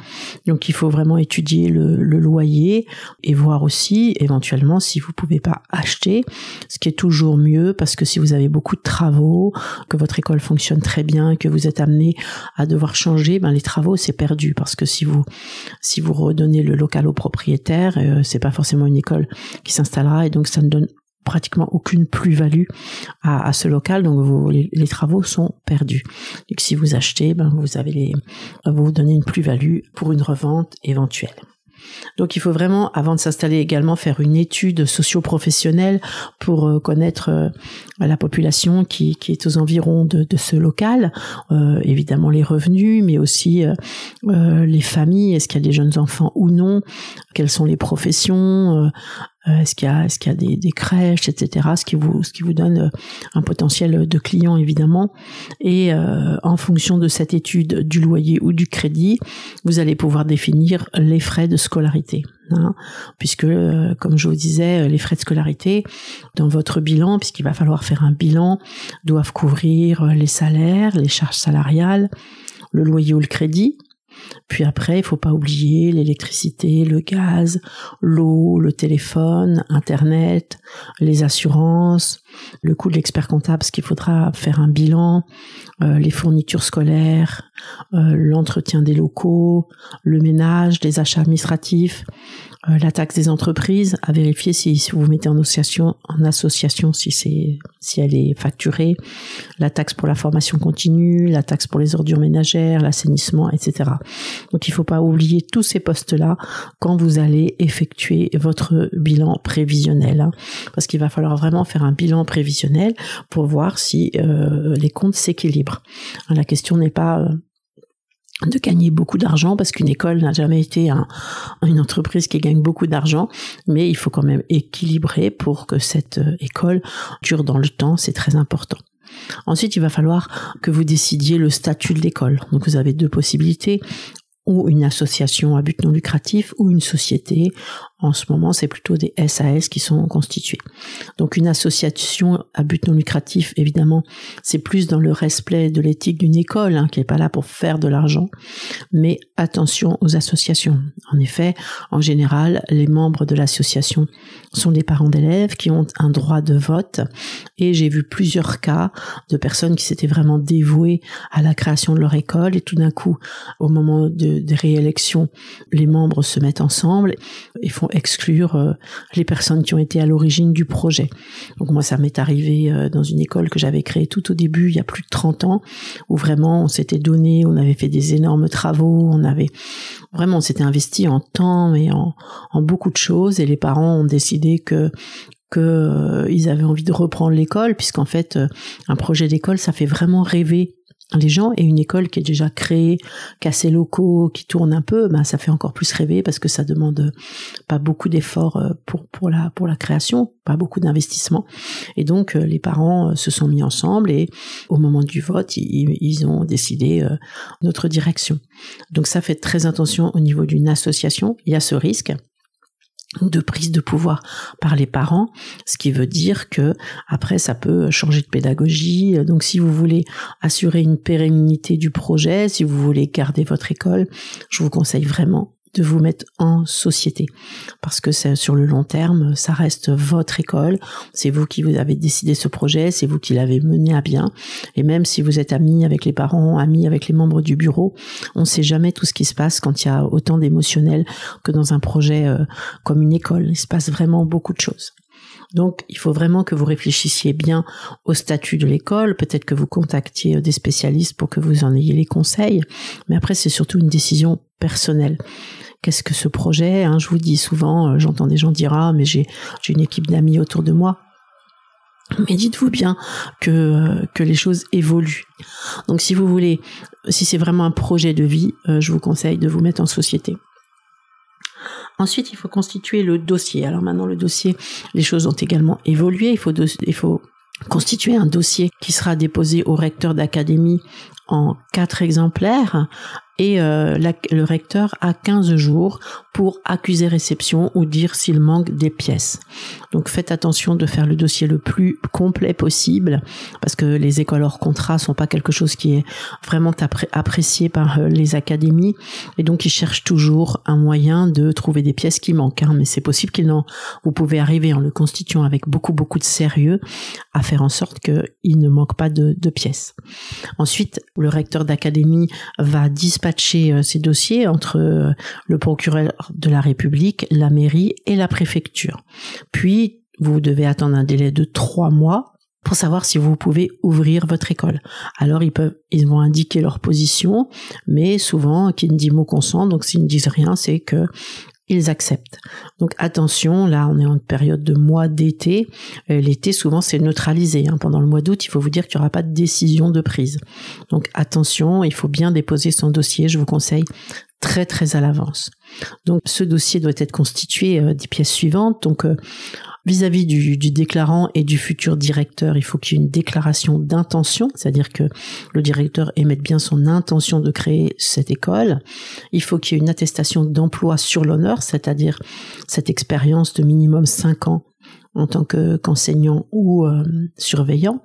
Donc 0.47 0.69
il 0.69 0.73
faut 0.73 0.91
vraiment 0.91 1.17
étudier 1.17 1.69
le, 1.69 1.97
loyer 1.97 2.87
et 3.23 3.35
voir 3.35 3.63
aussi 3.63 4.15
éventuellement 4.21 4.79
si 4.79 5.01
vous 5.01 5.13
pouvez 5.13 5.41
pas 5.41 5.63
acheter, 5.71 6.25
ce 6.69 6.79
qui 6.79 6.89
est 6.89 6.99
toujours 6.99 7.37
mieux 7.37 7.73
parce 7.73 7.97
que 7.97 8.05
si 8.05 8.19
vous 8.19 8.33
avez 8.33 8.49
beaucoup 8.49 8.77
de 8.77 8.83
travaux, 8.83 9.53
que 9.89 9.97
votre 9.97 10.19
école 10.19 10.41
fonctionne 10.41 10.81
très 10.81 11.03
bien, 11.03 11.37
que 11.37 11.49
vous 11.49 11.67
êtes 11.67 11.81
amené 11.81 12.15
à 12.57 12.67
devoir 12.67 12.95
changer, 12.95 13.39
ben 13.39 13.51
les 13.51 13.61
travaux 13.61 13.97
c'est 13.97 14.13
perdu 14.13 14.55
parce 14.55 14.77
que 14.77 14.85
si 14.85 15.05
vous 15.05 15.25
si 15.81 16.01
vous 16.01 16.13
redonnez 16.13 16.63
le 16.63 16.77
local 16.77 17.07
au 17.07 17.13
propriétaire, 17.13 17.97
euh, 17.97 18.23
c'est 18.23 18.39
pas 18.39 18.51
forcément 18.51 18.87
une 18.87 18.97
école 18.97 19.29
qui 19.65 19.73
s'installera 19.73 20.27
et 20.27 20.31
donc 20.31 20.47
ça 20.47 20.61
ne 20.61 20.69
donne 20.69 20.89
pratiquement 21.27 21.69
aucune 21.73 22.07
plus-value 22.07 22.65
à, 23.23 23.53
ce 23.53 23.69
local, 23.69 24.03
donc 24.05 24.51
les, 24.53 24.89
travaux 24.89 25.23
sont 25.23 25.57
perdus. 25.67 26.05
Si 26.57 26.75
vous 26.75 26.95
achetez, 26.95 27.35
ben 27.35 27.53
vous 27.55 27.77
avez 27.77 27.91
les, 27.91 28.13
vous 28.65 28.93
donnez 28.93 29.13
une 29.13 29.25
plus-value 29.25 29.81
pour 29.95 30.13
une 30.13 30.23
revente 30.23 30.77
éventuelle. 30.85 31.35
Donc 32.17 32.37
il 32.37 32.41
faut 32.41 32.53
vraiment, 32.53 32.91
avant 32.93 33.15
de 33.15 33.21
s'installer 33.21 33.59
également, 33.59 33.97
faire 33.97 34.21
une 34.21 34.37
étude 34.37 34.87
socio-professionnelle 34.87 36.01
pour 36.39 36.69
euh, 36.69 36.81
connaître 36.81 37.31
euh, 37.31 37.49
la 37.99 38.17
population 38.17 38.85
qui, 38.85 39.17
est 39.29 39.47
aux 39.47 39.59
environs 39.59 40.05
de, 40.05 40.27
ce 40.37 40.57
local, 40.57 41.13
euh, 41.51 41.81
évidemment 41.83 42.31
les 42.31 42.43
revenus, 42.43 43.03
mais 43.05 43.19
aussi 43.19 43.65
les 44.23 44.81
familles, 44.81 45.35
est-ce 45.35 45.49
qu'il 45.49 45.61
y 45.61 45.65
a 45.65 45.67
des 45.67 45.73
jeunes 45.73 45.99
enfants 45.99 46.33
ou 46.35 46.51
non, 46.51 46.83
quelles 47.35 47.49
sont 47.49 47.65
les 47.65 47.77
professions, 47.77 48.91
est-ce 49.47 49.75
qu'il 49.75 49.87
y 49.87 49.91
a, 49.91 50.05
est-ce 50.05 50.19
qu'il 50.19 50.33
y 50.33 50.35
a 50.35 50.57
des, 50.57 50.73
crèches, 50.73 51.29
etc. 51.29 51.69
Ce 51.77 51.85
qui 51.85 51.97
vous, 51.97 52.53
donne 52.53 52.79
euh, 52.79 52.89
un 53.35 53.43
potentiel 53.43 54.09
de 54.09 54.19
clients 54.19 54.57
évidemment. 54.57 55.13
Et 55.61 55.93
euh, 55.93 56.37
en 56.43 56.57
fonction 56.57 56.99
de 56.99 57.09
cette 57.09 57.35
étude 57.35 57.87
du 57.87 58.01
loyer 58.01 58.39
ou 58.41 58.53
du 58.53 58.67
crédit, 58.67 59.19
vous 59.65 59.79
allez 59.79 59.95
pouvoir 59.95 60.25
définir 60.25 60.89
les 60.95 61.21
frais 61.21 61.49
de 61.49 61.57
scolarité. 61.57 62.23
Hein, 62.51 62.75
puisque, 63.19 63.47
comme 63.99 64.17
je 64.17 64.29
vous 64.29 64.35
disais, 64.35 64.89
les 64.89 64.99
frais 64.99 65.17
de 65.17 65.21
scolarité 65.21 65.83
dans 66.37 66.47
votre 66.47 66.81
bilan, 66.81 67.19
puisqu'il 67.19 67.43
va 67.43 67.53
falloir 67.53 67.83
faire 67.83 68.05
un 68.05 68.13
bilan, 68.13 68.59
doivent 69.05 69.33
couvrir 69.33 70.05
les 70.07 70.29
salaires, 70.29 70.97
les 70.97 71.09
charges 71.09 71.37
salariales, 71.37 72.09
le 72.73 72.85
loyer 72.85 73.15
ou 73.15 73.21
le 73.21 73.27
crédit, 73.27 73.79
puis 74.49 74.65
après, 74.65 74.99
il 74.99 75.05
faut 75.05 75.17
pas 75.17 75.33
oublier 75.33 75.93
l'électricité, 75.93 76.85
le 76.85 77.01
gaz, 77.01 77.61
l'eau, 78.01 78.59
le 78.59 78.73
téléphone, 78.73 79.65
Internet, 79.69 80.59
les 81.01 81.23
assurances, 81.23 82.23
le 82.63 82.75
coût 82.75 82.91
de 82.91 82.95
l'expert 82.95 83.29
comptable, 83.29 83.59
parce 83.59 83.71
qu'il 83.71 83.85
faudra 83.85 84.33
faire 84.33 84.61
un 84.61 84.69
bilan, 84.69 85.25
euh, 85.83 85.99
les 85.99 86.11
fournitures 86.11 86.63
scolaires, 86.63 87.51
euh, 87.95 88.15
l'entretien 88.17 88.83
des 88.83 88.95
locaux, 88.95 89.69
le 90.03 90.21
ménage, 90.21 90.81
les 90.83 90.99
achats 91.01 91.21
administratifs, 91.21 92.05
euh, 92.69 92.79
la 92.79 92.91
taxe 92.91 93.15
des 93.15 93.29
entreprises, 93.29 93.97
à 94.03 94.13
vérifier 94.13 94.53
si, 94.53 94.77
si, 94.77 94.91
vous 94.91 95.07
mettez 95.07 95.29
en 95.29 95.39
association, 95.39 95.95
en 96.09 96.25
association 96.25 96.93
si 96.93 97.13
c'est 97.13 97.59
si 97.81 98.01
elle 98.01 98.15
est 98.15 98.35
facturée, 98.37 98.97
la 99.59 99.71
taxe 99.71 99.95
pour 99.95 100.09
la 100.09 100.17
formation 100.17 100.59
continue, 100.59 101.29
la 101.29 101.45
taxe 101.45 101.69
pour 101.69 101.79
les 101.79 101.95
ordures 101.95 102.19
ménagères, 102.19 102.81
l'assainissement, 102.81 103.51
etc. 103.51 103.91
Donc 104.51 104.67
il 104.67 104.73
ne 104.73 104.75
faut 104.75 104.85
pas 104.85 105.01
oublier 105.01 105.43
tous 105.43 105.63
ces 105.63 105.79
postes-là 105.79 106.37
quand 106.81 106.97
vous 106.97 107.21
allez 107.21 107.55
effectuer 107.61 108.31
votre 108.35 108.91
bilan 108.95 109.39
prévisionnel, 109.45 110.21
hein, 110.21 110.33
parce 110.75 110.89
qu'il 110.89 110.99
va 110.99 111.09
falloir 111.09 111.37
vraiment 111.37 111.65
faire 111.65 111.85
un 111.85 111.93
bilan 111.93 112.25
prévisionnel 112.27 112.95
pour 113.31 113.47
voir 113.47 113.79
si 113.79 114.11
euh, 114.17 114.75
les 114.77 114.91
comptes 114.91 115.15
s'équilibrent. 115.15 115.83
La 116.29 116.45
question 116.45 116.77
n'est 116.77 116.91
pas 116.91 117.21
euh, 117.21 117.29
de 118.47 118.59
gagner 118.59 118.91
beaucoup 118.91 119.17
d'argent 119.17 119.57
parce 119.57 119.73
qu'une 119.73 119.89
école 119.89 120.19
n'a 120.19 120.33
jamais 120.33 120.61
été 120.61 120.91
une 121.63 121.81
entreprise 121.81 122.29
qui 122.29 122.39
gagne 122.39 122.61
beaucoup 122.61 122.87
d'argent, 122.87 123.29
mais 123.67 123.89
il 123.89 123.97
faut 123.97 124.11
quand 124.11 124.25
même 124.25 124.43
équilibrer 124.51 125.31
pour 125.31 125.67
que 125.67 125.79
cette 125.79 126.19
euh, 126.19 126.37
école 126.41 126.83
dure 127.23 127.45
dans 127.45 127.59
le 127.59 127.69
temps, 127.69 127.97
c'est 127.97 128.13
très 128.13 128.37
important. 128.37 128.79
Ensuite, 129.47 129.77
il 129.77 129.81
va 129.81 129.89
falloir 129.89 130.57
que 130.63 130.71
vous 130.71 130.85
décidiez 130.85 131.39
le 131.39 131.49
statut 131.49 131.95
de 131.95 132.01
l'école. 132.01 132.41
Donc 132.53 132.67
vous 132.67 132.77
avez 132.77 132.93
deux 132.93 133.09
possibilités 133.09 133.81
ou 134.47 134.69
une 134.69 134.85
association 134.85 135.57
à 135.57 135.63
but 135.63 135.83
non 135.83 135.91
lucratif 135.91 136.55
ou 136.59 136.71
une 136.71 136.81
société. 136.81 137.51
En 137.99 138.13
ce 138.13 138.31
moment, 138.31 138.53
c'est 138.53 138.69
plutôt 138.69 138.97
des 138.99 139.15
SAS 139.27 139.71
qui 139.71 139.81
sont 139.81 140.07
constitués. 140.07 140.59
Donc 141.17 141.39
une 141.39 141.47
association 141.47 142.45
à 142.53 142.63
but 142.63 142.87
non 142.87 142.93
lucratif, 142.93 143.55
évidemment, 143.57 144.03
c'est 144.43 144.59
plus 144.59 144.87
dans 144.87 144.99
le 144.99 145.13
respect 145.13 145.71
de 145.71 145.81
l'éthique 145.81 146.19
d'une 146.19 146.37
école, 146.37 146.77
hein, 146.77 146.89
qui 146.93 147.01
n'est 147.01 147.05
pas 147.05 147.17
là 147.17 147.31
pour 147.31 147.47
faire 147.47 147.79
de 147.79 147.89
l'argent. 147.89 148.29
Mais 148.93 149.19
attention 149.39 149.97
aux 150.03 150.15
associations. 150.15 150.79
En 151.11 151.19
effet, 151.19 151.55
en 151.91 152.03
général, 152.03 152.63
les 152.69 152.87
membres 152.87 153.25
de 153.25 153.35
l'association 153.35 154.07
sont 154.53 154.71
les 154.71 154.83
parents 154.83 155.09
d'élèves 155.09 155.57
qui 155.57 155.71
ont 155.71 155.87
un 155.99 156.11
droit 156.11 156.43
de 156.43 156.55
vote. 156.55 157.01
Et 157.57 157.73
j'ai 157.73 157.89
vu 157.89 158.03
plusieurs 158.03 158.61
cas 158.61 158.93
de 159.31 159.39
personnes 159.39 159.75
qui 159.75 159.85
s'étaient 159.85 160.07
vraiment 160.07 160.39
dévouées 160.39 161.01
à 161.31 161.41
la 161.41 161.55
création 161.55 161.95
de 161.95 162.01
leur 162.01 162.13
école 162.13 162.57
et 162.57 162.61
tout 162.61 162.77
d'un 162.77 162.91
coup, 162.91 163.17
au 163.59 163.69
moment 163.69 164.11
de 164.11 164.39
des 164.39 164.55
réélections, 164.55 165.29
les 165.73 165.87
membres 165.87 166.23
se 166.23 166.41
mettent 166.41 166.61
ensemble 166.61 167.15
et 167.63 167.69
font 167.69 167.86
exclure 167.91 168.57
euh, 168.57 168.73
les 169.15 169.25
personnes 169.25 169.63
qui 169.63 169.75
ont 169.75 169.79
été 169.79 170.01
à 170.01 170.07
l'origine 170.07 170.53
du 170.53 170.65
projet. 170.65 171.09
Donc 171.59 171.71
moi, 171.71 171.83
ça 171.83 171.97
m'est 171.97 172.19
arrivé 172.19 172.71
euh, 172.71 172.89
dans 172.89 173.03
une 173.03 173.21
école 173.21 173.49
que 173.51 173.59
j'avais 173.59 173.83
créée 173.83 174.07
tout 174.07 174.31
au 174.31 174.35
début, 174.35 174.71
il 174.71 174.77
y 174.77 174.81
a 174.81 174.85
plus 174.85 175.03
de 175.03 175.09
30 175.11 175.45
ans, 175.45 175.63
où 176.09 176.17
vraiment 176.17 176.65
on 176.65 176.69
s'était 176.69 176.99
donné, 176.99 177.45
on 177.47 177.57
avait 177.57 177.75
fait 177.75 177.89
des 177.89 178.15
énormes 178.15 178.49
travaux, 178.49 179.09
on 179.13 179.25
avait 179.25 179.49
vraiment 180.13 180.39
on 180.39 180.41
s'était 180.41 180.63
investi 180.63 181.09
en 181.09 181.21
temps 181.21 181.75
et 181.75 181.91
en, 181.91 182.15
en 182.53 182.63
beaucoup 182.63 182.91
de 182.91 182.97
choses 182.97 183.41
et 183.41 183.47
les 183.47 183.57
parents 183.57 184.01
ont 184.01 184.05
décidé 184.05 184.59
que 184.59 184.91
que 185.51 185.61
euh, 185.61 186.51
avaient 186.51 186.65
envie 186.65 186.85
de 186.85 186.93
reprendre 186.93 187.31
l'école 187.31 187.77
puisqu'en 187.77 188.05
fait 188.05 188.39
un 188.89 188.97
projet 188.97 189.29
d'école 189.29 189.59
ça 189.59 189.73
fait 189.73 189.87
vraiment 189.87 190.23
rêver 190.23 190.75
les 191.15 191.29
gens 191.29 191.53
et 191.57 191.63
une 191.63 191.79
école 191.79 192.09
qui 192.09 192.19
est 192.19 192.25
déjà 192.25 192.51
créée, 192.51 192.99
qui 193.41 193.49
a 193.49 193.53
ses 193.53 193.71
locaux, 193.71 194.29
qui 194.29 194.45
tourne 194.45 194.73
un 194.73 194.83
peu, 194.83 195.09
ben 195.09 195.23
ça 195.23 195.39
fait 195.39 195.53
encore 195.53 195.73
plus 195.73 195.93
rêver 195.93 196.23
parce 196.23 196.39
que 196.39 196.49
ça 196.49 196.65
demande 196.65 197.13
pas 197.69 197.79
beaucoup 197.79 198.09
d'efforts 198.09 198.57
euh, 198.57 198.71
pour 198.87 199.07
pour 199.07 199.31
la 199.31 199.51
pour 199.55 199.69
la 199.69 199.77
création, 199.77 200.33
pas 200.45 200.57
beaucoup 200.57 200.81
d'investissement. 200.81 201.47
Et 201.97 202.05
donc 202.05 202.35
euh, 202.35 202.45
les 202.45 202.59
parents 202.59 203.11
euh, 203.11 203.15
se 203.15 203.31
sont 203.31 203.47
mis 203.47 203.63
ensemble 203.63 204.11
et 204.11 204.29
au 204.69 204.79
moment 204.79 205.03
du 205.03 205.21
vote, 205.21 205.57
ils, 205.57 205.97
ils 206.01 206.27
ont 206.27 206.45
décidé 206.45 207.07
notre 207.63 207.89
direction. 207.89 208.39
Donc 208.91 209.07
ça 209.07 209.21
fait 209.21 209.37
très 209.37 209.67
attention 209.67 210.11
au 210.15 210.21
niveau 210.21 210.45
d'une 210.45 210.69
association, 210.69 211.37
il 211.47 211.53
y 211.53 211.57
a 211.57 211.61
ce 211.61 211.75
risque 211.75 212.13
de 213.23 213.41
prise 213.41 213.73
de 213.73 213.81
pouvoir 213.81 214.23
par 214.61 214.77
les 214.77 214.87
parents, 214.87 215.29
ce 215.65 215.79
qui 215.79 215.93
veut 215.93 216.07
dire 216.07 216.49
que 216.49 216.75
après 217.09 217.39
ça 217.39 217.55
peut 217.55 217.91
changer 217.91 218.21
de 218.21 218.27
pédagogie. 218.27 219.19
Donc 219.25 219.43
si 219.43 219.59
vous 219.59 219.73
voulez 219.73 220.05
assurer 220.41 220.81
une 220.81 220.99
pérennité 220.99 221.77
du 221.77 221.91
projet, 221.91 222.49
si 222.49 222.65
vous 222.65 222.83
voulez 222.83 223.09
garder 223.09 223.45
votre 223.45 223.73
école, 223.73 224.07
je 224.51 224.63
vous 224.63 224.71
conseille 224.71 225.05
vraiment 225.05 225.56
de 225.77 225.83
vous 225.83 225.99
mettre 225.99 226.25
en 226.39 226.65
société. 226.65 227.27
Parce 227.83 228.01
que 228.01 228.11
sur 228.13 228.55
le 228.55 228.67
long 228.67 228.85
terme, 228.85 229.35
ça 229.37 229.53
reste 229.53 229.91
votre 229.91 230.41
école, 230.41 230.79
c'est 231.13 231.31
vous 231.31 231.47
qui 231.47 231.63
vous 231.63 231.77
avez 231.77 231.95
décidé 231.95 232.35
ce 232.35 232.49
projet, 232.49 232.91
c'est 232.91 233.07
vous 233.07 233.19
qui 233.19 233.35
l'avez 233.35 233.61
mené 233.61 233.95
à 233.95 234.01
bien. 234.01 234.31
Et 234.75 234.83
même 234.83 235.05
si 235.05 235.23
vous 235.23 235.39
êtes 235.39 235.53
amis 235.53 235.85
avec 235.85 236.05
les 236.05 236.13
parents, 236.13 236.59
amis 236.59 236.87
avec 236.87 237.09
les 237.09 237.15
membres 237.15 237.43
du 237.43 237.57
bureau, 237.57 237.95
on 238.35 238.41
ne 238.41 238.45
sait 238.47 238.63
jamais 238.63 238.93
tout 238.93 239.07
ce 239.07 239.13
qui 239.13 239.25
se 239.25 239.35
passe 239.35 239.61
quand 239.61 239.85
il 239.85 239.89
y 239.89 239.91
a 239.91 240.05
autant 240.05 240.39
d'émotionnel 240.39 241.05
que 241.45 241.53
dans 241.53 241.73
un 241.73 241.81
projet 241.81 242.27
euh, 242.27 242.45
comme 242.85 243.03
une 243.03 243.13
école, 243.13 243.49
il 243.51 243.57
se 243.57 243.67
passe 243.67 243.91
vraiment 243.91 244.25
beaucoup 244.25 244.53
de 244.53 244.61
choses. 244.61 244.93
Donc, 245.55 245.85
il 245.89 245.97
faut 245.97 246.13
vraiment 246.13 246.45
que 246.45 246.55
vous 246.55 246.65
réfléchissiez 246.65 247.33
bien 247.33 247.65
au 248.05 248.15
statut 248.15 248.59
de 248.59 248.67
l'école, 248.67 249.17
peut-être 249.17 249.45
que 249.45 249.55
vous 249.55 249.67
contactiez 249.67 250.41
des 250.41 250.53
spécialistes 250.53 251.15
pour 251.15 251.29
que 251.29 251.41
vous 251.41 251.65
en 251.65 251.75
ayez 251.75 251.95
les 251.95 252.05
conseils, 252.05 252.63
mais 253.09 253.17
après, 253.17 253.35
c'est 253.35 253.49
surtout 253.49 253.79
une 253.79 253.89
décision 253.89 254.41
personnelle 254.59 255.19
qu'est-ce 255.83 256.03
que 256.03 256.15
ce 256.15 256.29
projet 256.29 256.85
hein, 256.85 256.99
Je 256.99 257.09
vous 257.09 257.19
dis 257.19 257.37
souvent, 257.37 257.89
euh, 257.89 257.99
j'entends 257.99 258.27
des 258.27 258.37
gens 258.37 258.51
dire 258.51 258.73
ah 258.73 258.93
mais 258.93 259.05
j'ai 259.05 259.27
une 259.69 259.81
équipe 259.81 260.07
d'amis 260.07 260.39
autour 260.39 260.63
de 260.63 260.73
moi. 260.73 260.99
Mais 262.29 262.37
dites-vous 262.37 262.71
bien 262.71 262.97
que, 263.41 263.51
euh, 263.51 264.07
que 264.15 264.23
les 264.23 264.35
choses 264.35 264.65
évoluent. 264.73 265.25
Donc 265.89 266.01
si 266.01 266.15
vous 266.15 266.29
voulez, 266.29 266.61
si 267.09 267.25
c'est 267.25 267.39
vraiment 267.39 267.65
un 267.65 267.73
projet 267.73 268.15
de 268.15 268.25
vie, 268.25 268.55
euh, 268.69 268.81
je 268.81 268.93
vous 268.93 269.01
conseille 269.01 269.39
de 269.39 269.49
vous 269.49 269.61
mettre 269.61 269.81
en 269.81 269.87
société. 269.87 270.37
Ensuite, 271.99 272.31
il 272.31 272.37
faut 272.37 272.49
constituer 272.49 273.03
le 273.03 273.19
dossier. 273.19 273.67
Alors 273.67 273.83
maintenant, 273.83 274.07
le 274.07 274.17
dossier, 274.17 274.57
les 274.95 275.03
choses 275.03 275.27
ont 275.27 275.33
également 275.33 275.79
évolué. 275.85 276.39
Il 276.87 276.95
faut 276.95 277.23
constituer 277.69 278.17
un 278.17 278.27
dossier 278.27 278.71
qui 278.81 278.93
sera 278.93 279.17
déposé 279.17 279.63
au 279.65 279.75
recteur 279.75 280.15
d'académie 280.15 280.81
en 281.29 281.57
quatre 281.73 282.03
exemplaires 282.03 282.89
et 283.39 283.61
euh, 283.61 283.99
le 284.31 284.45
recteur 284.45 284.95
a 285.01 285.13
15 285.13 285.57
jours 285.57 286.01
pour 286.33 286.59
accuser 286.65 287.07
réception 287.07 287.71
ou 287.75 287.85
dire 287.85 288.15
s'il 288.15 288.41
manque 288.41 288.71
des 288.71 288.91
pièces. 288.91 289.41
Donc 289.93 290.09
faites 290.09 290.31
attention 290.31 290.75
de 290.75 290.87
faire 290.87 291.07
le 291.07 291.17
dossier 291.17 291.47
le 291.47 291.59
plus 291.59 291.99
complet 292.13 292.55
possible 292.55 293.23
parce 293.61 293.77
que 293.77 293.85
les 293.85 294.21
écoles 294.21 294.43
hors 294.43 294.59
contrat 294.59 294.99
sont 294.99 295.15
pas 295.15 295.27
quelque 295.27 295.53
chose 295.53 295.77
qui 295.77 295.95
est 295.95 296.05
vraiment 296.47 296.73
apprécié 297.13 297.69
par 297.69 297.99
euh, 297.99 298.09
les 298.09 298.35
académies 298.35 298.95
et 299.37 299.43
donc 299.43 299.67
ils 299.67 299.71
cherchent 299.71 300.05
toujours 300.05 300.63
un 300.65 300.77
moyen 300.77 301.27
de 301.27 301.53
trouver 301.53 301.83
des 301.83 301.93
pièces 301.93 302.21
qui 302.21 302.33
manquent. 302.33 302.63
Hein. 302.63 302.75
mais 302.75 302.85
c'est 302.85 303.01
possible 303.01 303.33
qu'ils 303.33 303.47
n'en. 303.47 303.67
Vous 304.05 304.13
pouvez 304.13 304.39
arriver 304.39 304.73
en 304.73 304.81
le 304.81 304.91
constituant 304.91 305.43
avec 305.43 305.69
beaucoup 305.69 305.93
beaucoup 305.93 306.19
de 306.19 306.25
sérieux 306.25 306.81
à 307.35 307.43
faire 307.43 307.63
en 307.63 307.69
sorte 307.69 308.01
qu'il 308.01 308.59
ne 308.59 308.69
manque 308.69 308.97
pas 308.97 309.11
de, 309.11 309.35
de 309.39 309.51
pièces. 309.51 309.95
Ensuite, 310.59 311.01
le 311.17 311.29
recteur 311.29 311.65
d'académie 311.65 312.29
va 312.59 312.89
dispatcher 312.89 313.73
euh, 313.73 313.83
ces 313.83 313.99
dossiers 313.99 314.47
entre 314.47 314.79
euh, 314.79 315.13
le 315.47 315.59
procureur 315.59 316.13
de 316.35 316.51
la 316.51 316.61
République, 316.61 317.27
la 317.31 317.51
mairie 317.51 317.95
et 318.07 318.17
la 318.17 318.29
préfecture. 318.29 319.05
Puis, 319.53 320.03
vous 320.19 320.41
devez 320.41 320.67
attendre 320.67 320.97
un 320.97 321.05
délai 321.05 321.31
de 321.31 321.45
trois 321.45 321.91
mois 321.91 322.33
pour 322.67 322.75
savoir 322.75 323.05
si 323.05 323.17
vous 323.17 323.37
pouvez 323.37 323.71
ouvrir 323.85 324.27
votre 324.27 324.51
école. 324.51 324.81
Alors 325.19 325.45
ils 325.45 325.53
peuvent, 325.53 325.77
ils 325.93 326.07
vont 326.07 326.19
indiquer 326.19 326.61
leur 326.61 326.81
position, 326.81 327.49
mais 327.87 328.19
souvent 328.19 328.73
qui 328.73 328.89
ne 328.89 328.97
dit 328.97 329.11
mot 329.11 329.25
consent, 329.25 329.69
donc 329.69 329.85
s'ils 329.85 330.03
ne 330.03 330.09
disent 330.09 330.27
rien, 330.27 330.57
c'est 330.57 330.81
que 330.81 331.07
ils 331.69 331.91
acceptent. 331.91 332.39
Donc 332.79 332.93
attention, 332.99 333.67
là 333.67 333.89
on 333.91 333.99
est 333.99 334.07
en 334.07 334.19
période 334.19 334.63
de 334.63 334.75
mois 334.75 335.09
d'été. 335.09 335.69
Euh, 336.11 336.21
l'été 336.21 336.53
souvent 336.53 336.81
c'est 336.81 336.99
neutralisé. 336.99 337.67
Hein. 337.69 337.79
Pendant 337.79 338.01
le 338.01 338.07
mois 338.07 338.21
d'août, 338.21 338.45
il 338.45 338.49
faut 338.49 338.61
vous 338.61 338.71
dire 338.71 338.87
qu'il 338.87 338.99
n'y 338.99 339.03
aura 339.03 339.11
pas 339.11 339.23
de 339.23 339.33
décision 339.33 339.91
de 339.91 340.01
prise. 340.01 340.39
Donc 340.91 341.11
attention, 341.15 341.83
il 341.85 341.95
faut 341.95 342.09
bien 342.09 342.31
déposer 342.31 342.71
son 342.71 342.91
dossier. 342.91 343.29
Je 343.29 343.39
vous 343.39 343.47
conseille 343.47 343.85
très 344.41 344.67
très 344.67 344.97
à 344.97 345.01
l'avance. 345.01 345.51
Donc 346.05 346.23
ce 346.25 346.45
dossier 346.45 346.79
doit 346.79 346.93
être 346.97 347.13
constitué 347.13 347.81
euh, 347.81 347.95
des 347.95 348.07
pièces 348.07 348.33
suivantes. 348.33 348.83
Donc 348.83 349.05
vis-à-vis 349.87 350.27
du, 350.27 350.57
déclarant 350.57 351.31
et 351.35 351.45
du 351.45 351.57
futur 351.57 351.97
directeur, 351.97 352.57
il 352.57 352.63
faut 352.63 352.77
qu'il 352.77 352.99
y 352.99 353.01
ait 353.01 353.05
une 353.05 353.11
déclaration 353.11 353.79
d'intention, 353.79 354.49
c'est-à-dire 354.55 354.91
que 354.91 355.05
le 355.55 355.63
directeur 355.63 356.11
émette 356.17 356.43
bien 356.43 356.59
son 356.59 356.87
intention 356.87 357.41
de 357.41 357.53
créer 357.53 357.95
cette 357.97 358.31
école. 358.31 358.81
Il 359.31 359.43
faut 359.43 359.59
qu'il 359.59 359.77
y 359.77 359.79
ait 359.79 359.83
une 359.83 359.89
attestation 359.89 360.45
d'emploi 360.45 360.97
sur 360.97 361.25
l'honneur, 361.25 361.63
c'est-à-dire 361.63 362.19
cette 362.67 362.91
expérience 362.91 363.55
de 363.55 363.63
minimum 363.63 364.07
5 364.07 364.49
ans 364.49 364.65
en 365.15 365.27
tant 365.27 365.45
qu'enseignant 365.45 366.47
ou 366.53 366.85
euh, 366.85 367.03
surveillant, 367.39 368.03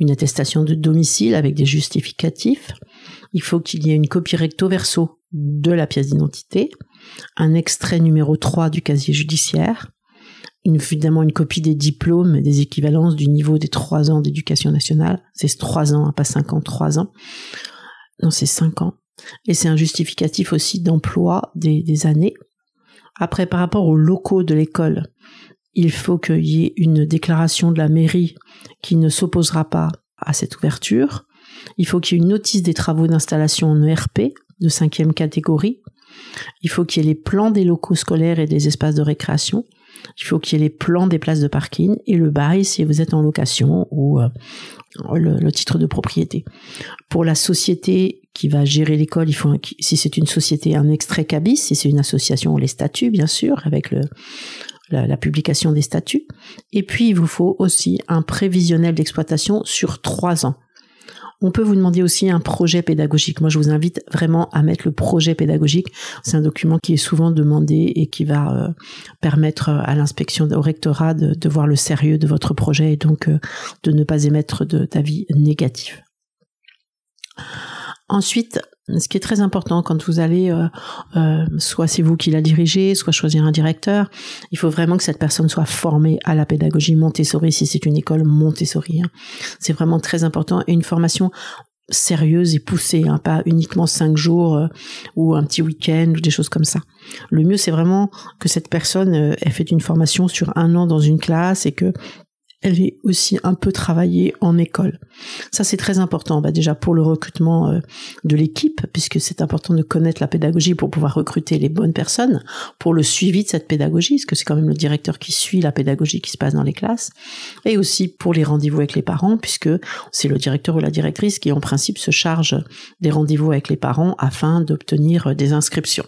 une 0.00 0.10
attestation 0.10 0.64
de 0.64 0.74
domicile 0.74 1.34
avec 1.34 1.54
des 1.54 1.64
justificatifs. 1.64 2.72
Il 3.32 3.42
faut 3.42 3.58
qu'il 3.58 3.86
y 3.86 3.90
ait 3.90 3.96
une 3.96 4.08
copie 4.08 4.36
recto 4.36 4.68
verso 4.68 5.18
de 5.32 5.72
la 5.72 5.86
pièce 5.86 6.08
d'identité, 6.08 6.68
un 7.38 7.54
extrait 7.54 8.00
numéro 8.00 8.36
3 8.36 8.68
du 8.68 8.82
casier 8.82 9.14
judiciaire, 9.14 9.92
évidemment 10.64 11.22
une 11.22 11.32
copie 11.32 11.60
des 11.60 11.74
diplômes 11.74 12.40
des 12.40 12.60
équivalences 12.60 13.16
du 13.16 13.28
niveau 13.28 13.58
des 13.58 13.68
trois 13.68 14.10
ans 14.10 14.20
d'éducation 14.20 14.70
nationale. 14.70 15.22
C'est 15.34 15.58
trois 15.58 15.94
ans, 15.94 16.06
hein, 16.06 16.12
pas 16.12 16.24
cinq 16.24 16.52
ans, 16.52 16.60
trois 16.60 16.98
ans. 16.98 17.12
Non, 18.22 18.30
c'est 18.30 18.46
cinq 18.46 18.82
ans. 18.82 18.94
Et 19.46 19.54
c'est 19.54 19.68
un 19.68 19.76
justificatif 19.76 20.52
aussi 20.52 20.80
d'emploi 20.80 21.52
des, 21.54 21.82
des 21.82 22.06
années. 22.06 22.34
Après, 23.18 23.46
par 23.46 23.60
rapport 23.60 23.86
aux 23.86 23.96
locaux 23.96 24.42
de 24.42 24.54
l'école, 24.54 25.08
il 25.74 25.90
faut 25.90 26.18
qu'il 26.18 26.44
y 26.44 26.64
ait 26.64 26.72
une 26.76 27.04
déclaration 27.04 27.72
de 27.72 27.78
la 27.78 27.88
mairie 27.88 28.36
qui 28.82 28.96
ne 28.96 29.08
s'opposera 29.08 29.68
pas 29.68 29.88
à 30.16 30.32
cette 30.32 30.56
ouverture. 30.56 31.26
Il 31.76 31.86
faut 31.86 32.00
qu'il 32.00 32.18
y 32.18 32.20
ait 32.20 32.22
une 32.22 32.30
notice 32.30 32.62
des 32.62 32.74
travaux 32.74 33.06
d'installation 33.06 33.68
en 33.70 33.82
ERP 33.82 34.32
de 34.60 34.68
cinquième 34.68 35.12
catégorie. 35.12 35.80
Il 36.62 36.70
faut 36.70 36.84
qu'il 36.84 37.02
y 37.02 37.06
ait 37.06 37.08
les 37.08 37.14
plans 37.14 37.50
des 37.50 37.64
locaux 37.64 37.94
scolaires 37.94 38.38
et 38.38 38.46
des 38.46 38.66
espaces 38.68 38.94
de 38.94 39.02
récréation. 39.02 39.64
Il 40.18 40.24
faut 40.24 40.38
qu'il 40.38 40.58
y 40.58 40.62
ait 40.62 40.64
les 40.64 40.70
plans 40.70 41.06
des 41.06 41.18
places 41.18 41.40
de 41.40 41.48
parking 41.48 41.96
et 42.06 42.16
le 42.16 42.30
bail 42.30 42.64
si 42.64 42.84
vous 42.84 43.00
êtes 43.00 43.14
en 43.14 43.22
location 43.22 43.86
ou 43.90 44.20
euh, 44.20 44.28
le, 45.14 45.50
titre 45.50 45.78
de 45.78 45.86
propriété. 45.86 46.44
Pour 47.08 47.24
la 47.24 47.34
société 47.34 48.20
qui 48.34 48.48
va 48.48 48.64
gérer 48.64 48.96
l'école, 48.96 49.28
il 49.28 49.34
faut 49.34 49.54
si 49.80 49.96
c'est 49.96 50.16
une 50.16 50.26
société 50.26 50.74
un 50.74 50.88
extrait 50.90 51.24
cabis, 51.24 51.56
si 51.56 51.74
c'est 51.74 51.88
une 51.88 51.98
association 51.98 52.56
les 52.56 52.66
statuts 52.66 53.10
bien 53.10 53.26
sûr 53.26 53.60
avec 53.64 53.94
la, 54.90 55.16
publication 55.16 55.72
des 55.72 55.82
statuts. 55.82 56.26
Et 56.72 56.82
puis 56.82 57.08
il 57.08 57.14
vous 57.14 57.26
faut 57.26 57.56
aussi 57.58 58.00
un 58.08 58.22
prévisionnel 58.22 58.94
d'exploitation 58.94 59.62
sur 59.64 60.02
trois 60.02 60.46
ans. 60.46 60.56
On 61.42 61.50
peut 61.50 61.62
vous 61.62 61.74
demander 61.74 62.02
aussi 62.02 62.30
un 62.30 62.40
projet 62.40 62.82
pédagogique. 62.82 63.40
Moi, 63.40 63.50
je 63.50 63.58
vous 63.58 63.68
invite 63.68 64.02
vraiment 64.12 64.48
à 64.50 64.62
mettre 64.62 64.86
le 64.86 64.92
projet 64.92 65.34
pédagogique. 65.34 65.88
C'est 66.22 66.36
un 66.36 66.40
document 66.40 66.78
qui 66.78 66.94
est 66.94 66.98
souvent 66.98 67.32
demandé 67.32 67.92
et 67.96 68.06
qui 68.06 68.24
va 68.24 68.52
euh, 68.52 68.68
permettre 69.20 69.68
euh, 69.68 69.80
à 69.82 69.94
l'inspection, 69.96 70.48
au 70.52 70.60
rectorat 70.60 71.14
de, 71.14 71.48
voir 71.48 71.66
le 71.66 71.76
sérieux 71.76 72.16
de 72.16 72.26
votre 72.28 72.54
projet 72.54 72.92
et 72.92 72.96
donc 72.96 73.28
euh, 73.28 73.38
de 73.82 73.90
ne 73.90 74.04
pas 74.04 74.24
émettre 74.24 74.64
d'avis 74.64 75.26
négatif. 75.34 76.02
Ensuite, 78.12 78.60
ce 78.88 79.08
qui 79.08 79.16
est 79.16 79.20
très 79.20 79.40
important 79.40 79.82
quand 79.82 80.04
vous 80.04 80.20
allez, 80.20 80.50
euh, 80.50 80.66
euh, 81.16 81.46
soit 81.56 81.86
c'est 81.86 82.02
vous 82.02 82.18
qui 82.18 82.30
la 82.30 82.42
dirigez, 82.42 82.94
soit 82.94 83.10
choisir 83.10 83.42
un 83.42 83.52
directeur, 83.52 84.10
il 84.50 84.58
faut 84.58 84.68
vraiment 84.68 84.98
que 84.98 85.02
cette 85.02 85.18
personne 85.18 85.48
soit 85.48 85.64
formée 85.64 86.18
à 86.24 86.34
la 86.34 86.44
pédagogie 86.44 86.94
Montessori 86.94 87.52
si 87.52 87.64
c'est 87.64 87.86
une 87.86 87.96
école 87.96 88.24
Montessori. 88.24 89.00
Hein. 89.00 89.08
C'est 89.60 89.72
vraiment 89.72 89.98
très 89.98 90.24
important 90.24 90.62
et 90.66 90.74
une 90.74 90.82
formation 90.82 91.30
sérieuse 91.88 92.54
et 92.54 92.58
poussée, 92.58 93.04
hein, 93.08 93.16
pas 93.16 93.40
uniquement 93.46 93.86
cinq 93.86 94.18
jours 94.18 94.56
euh, 94.56 94.66
ou 95.16 95.34
un 95.34 95.44
petit 95.44 95.62
week-end 95.62 96.12
ou 96.14 96.20
des 96.20 96.30
choses 96.30 96.50
comme 96.50 96.64
ça. 96.64 96.80
Le 97.30 97.44
mieux, 97.44 97.56
c'est 97.56 97.70
vraiment 97.70 98.10
que 98.40 98.50
cette 98.50 98.68
personne 98.68 99.14
ait 99.14 99.50
fait 99.50 99.70
une 99.70 99.80
formation 99.80 100.28
sur 100.28 100.52
un 100.54 100.74
an 100.74 100.86
dans 100.86 101.00
une 101.00 101.18
classe 101.18 101.64
et 101.64 101.72
que 101.72 101.94
elle 102.62 102.80
est 102.80 102.98
aussi 103.02 103.38
un 103.42 103.54
peu 103.54 103.72
travaillée 103.72 104.34
en 104.40 104.56
école. 104.56 104.98
Ça, 105.50 105.64
c'est 105.64 105.76
très 105.76 105.98
important, 105.98 106.40
bah, 106.40 106.52
déjà 106.52 106.74
pour 106.74 106.94
le 106.94 107.02
recrutement 107.02 107.70
euh, 107.70 107.80
de 108.24 108.36
l'équipe, 108.36 108.80
puisque 108.92 109.20
c'est 109.20 109.42
important 109.42 109.74
de 109.74 109.82
connaître 109.82 110.22
la 110.22 110.28
pédagogie 110.28 110.74
pour 110.74 110.90
pouvoir 110.90 111.14
recruter 111.14 111.58
les 111.58 111.68
bonnes 111.68 111.92
personnes, 111.92 112.42
pour 112.78 112.94
le 112.94 113.02
suivi 113.02 113.44
de 113.44 113.48
cette 113.48 113.68
pédagogie, 113.68 114.16
parce 114.16 114.26
que 114.26 114.36
c'est 114.36 114.44
quand 114.44 114.56
même 114.56 114.68
le 114.68 114.74
directeur 114.74 115.18
qui 115.18 115.32
suit 115.32 115.60
la 115.60 115.72
pédagogie 115.72 116.20
qui 116.20 116.30
se 116.30 116.38
passe 116.38 116.54
dans 116.54 116.62
les 116.62 116.72
classes, 116.72 117.10
et 117.64 117.76
aussi 117.76 118.08
pour 118.08 118.32
les 118.32 118.44
rendez-vous 118.44 118.78
avec 118.78 118.94
les 118.94 119.02
parents, 119.02 119.36
puisque 119.36 119.70
c'est 120.10 120.28
le 120.28 120.38
directeur 120.38 120.76
ou 120.76 120.80
la 120.80 120.90
directrice 120.90 121.38
qui, 121.38 121.52
en 121.52 121.60
principe, 121.60 121.98
se 121.98 122.10
charge 122.10 122.62
des 123.00 123.10
rendez-vous 123.10 123.50
avec 123.50 123.68
les 123.68 123.76
parents 123.76 124.14
afin 124.18 124.60
d'obtenir 124.60 125.34
des 125.34 125.52
inscriptions. 125.52 126.06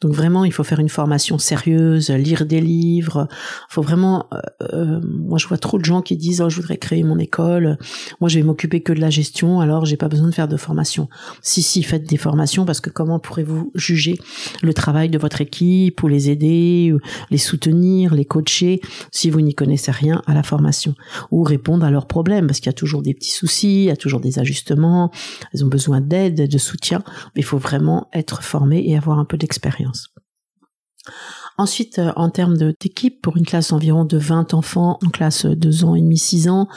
Donc 0.00 0.12
vraiment, 0.12 0.44
il 0.44 0.52
faut 0.52 0.64
faire 0.64 0.78
une 0.78 0.88
formation 0.88 1.38
sérieuse, 1.38 2.10
lire 2.10 2.46
des 2.46 2.60
livres. 2.60 3.28
Il 3.70 3.74
faut 3.74 3.82
vraiment. 3.82 4.26
Euh, 4.32 4.38
euh, 4.72 5.00
moi, 5.02 5.38
je 5.38 5.46
vois 5.48 5.58
trop 5.58 5.78
de 5.78 5.84
gens 5.84 6.02
qui 6.02 6.16
disent 6.16 6.40
oh, 6.40 6.48
je 6.48 6.56
voudrais 6.56 6.76
créer 6.76 7.02
mon 7.02 7.18
école. 7.18 7.78
Moi, 8.20 8.28
je 8.28 8.38
vais 8.38 8.44
m'occuper 8.44 8.80
que 8.80 8.92
de 8.92 9.00
la 9.00 9.10
gestion. 9.10 9.60
Alors, 9.60 9.84
j'ai 9.84 9.96
pas 9.96 10.08
besoin 10.08 10.28
de 10.28 10.34
faire 10.34 10.48
de 10.48 10.56
formation. 10.56 11.08
Si 11.40 11.62
si, 11.62 11.82
faites 11.82 12.08
des 12.08 12.16
formations 12.16 12.64
parce 12.64 12.80
que 12.80 12.90
comment 12.90 13.18
pourrez-vous 13.18 13.72
juger 13.74 14.18
le 14.62 14.74
travail 14.74 15.08
de 15.08 15.18
votre 15.18 15.40
équipe 15.40 16.02
ou 16.02 16.08
les 16.08 16.30
aider, 16.30 16.94
les 17.30 17.38
soutenir, 17.38 18.14
les 18.14 18.24
coacher 18.24 18.80
si 19.10 19.30
vous 19.30 19.40
n'y 19.40 19.54
connaissez 19.54 19.90
rien 19.90 20.22
à 20.26 20.34
la 20.34 20.42
formation? 20.42 20.94
Ou 21.30 21.42
répondre 21.42 21.84
à 21.84 21.90
leurs 21.90 22.06
problèmes 22.06 22.46
parce 22.46 22.60
qu'il 22.60 22.66
y 22.66 22.70
a 22.70 22.74
toujours 22.74 23.02
des 23.02 23.14
petits 23.14 23.30
soucis, 23.30 23.84
il 23.84 23.84
y 23.84 23.90
a 23.90 23.96
toujours 23.96 24.20
des 24.20 24.38
ajustements. 24.38 25.10
Elles 25.52 25.64
ont 25.64 25.68
besoin 25.68 26.00
d'aide, 26.00 26.48
de 26.48 26.58
soutien. 26.58 27.02
Mais 27.34 27.40
il 27.40 27.44
faut 27.44 27.58
vraiment 27.58 28.08
être 28.12 28.42
formé 28.42 28.82
et 28.86 28.96
avoir 28.96 29.18
un 29.18 29.24
peu 29.24 29.36
d'expérience 29.36 29.71
Ensuite, 31.58 31.98
euh, 31.98 32.12
en 32.16 32.30
termes 32.30 32.56
d'équipe, 32.56 33.20
pour 33.20 33.36
une 33.36 33.44
classe 33.44 33.72
environ 33.72 34.04
de 34.04 34.16
20 34.16 34.54
enfants, 34.54 34.98
en 35.04 35.10
classe 35.10 35.46
2 35.46 35.84
ans 35.84 35.94
et 35.94 36.00
demi, 36.00 36.16
6 36.16 36.48
ans, 36.48 36.68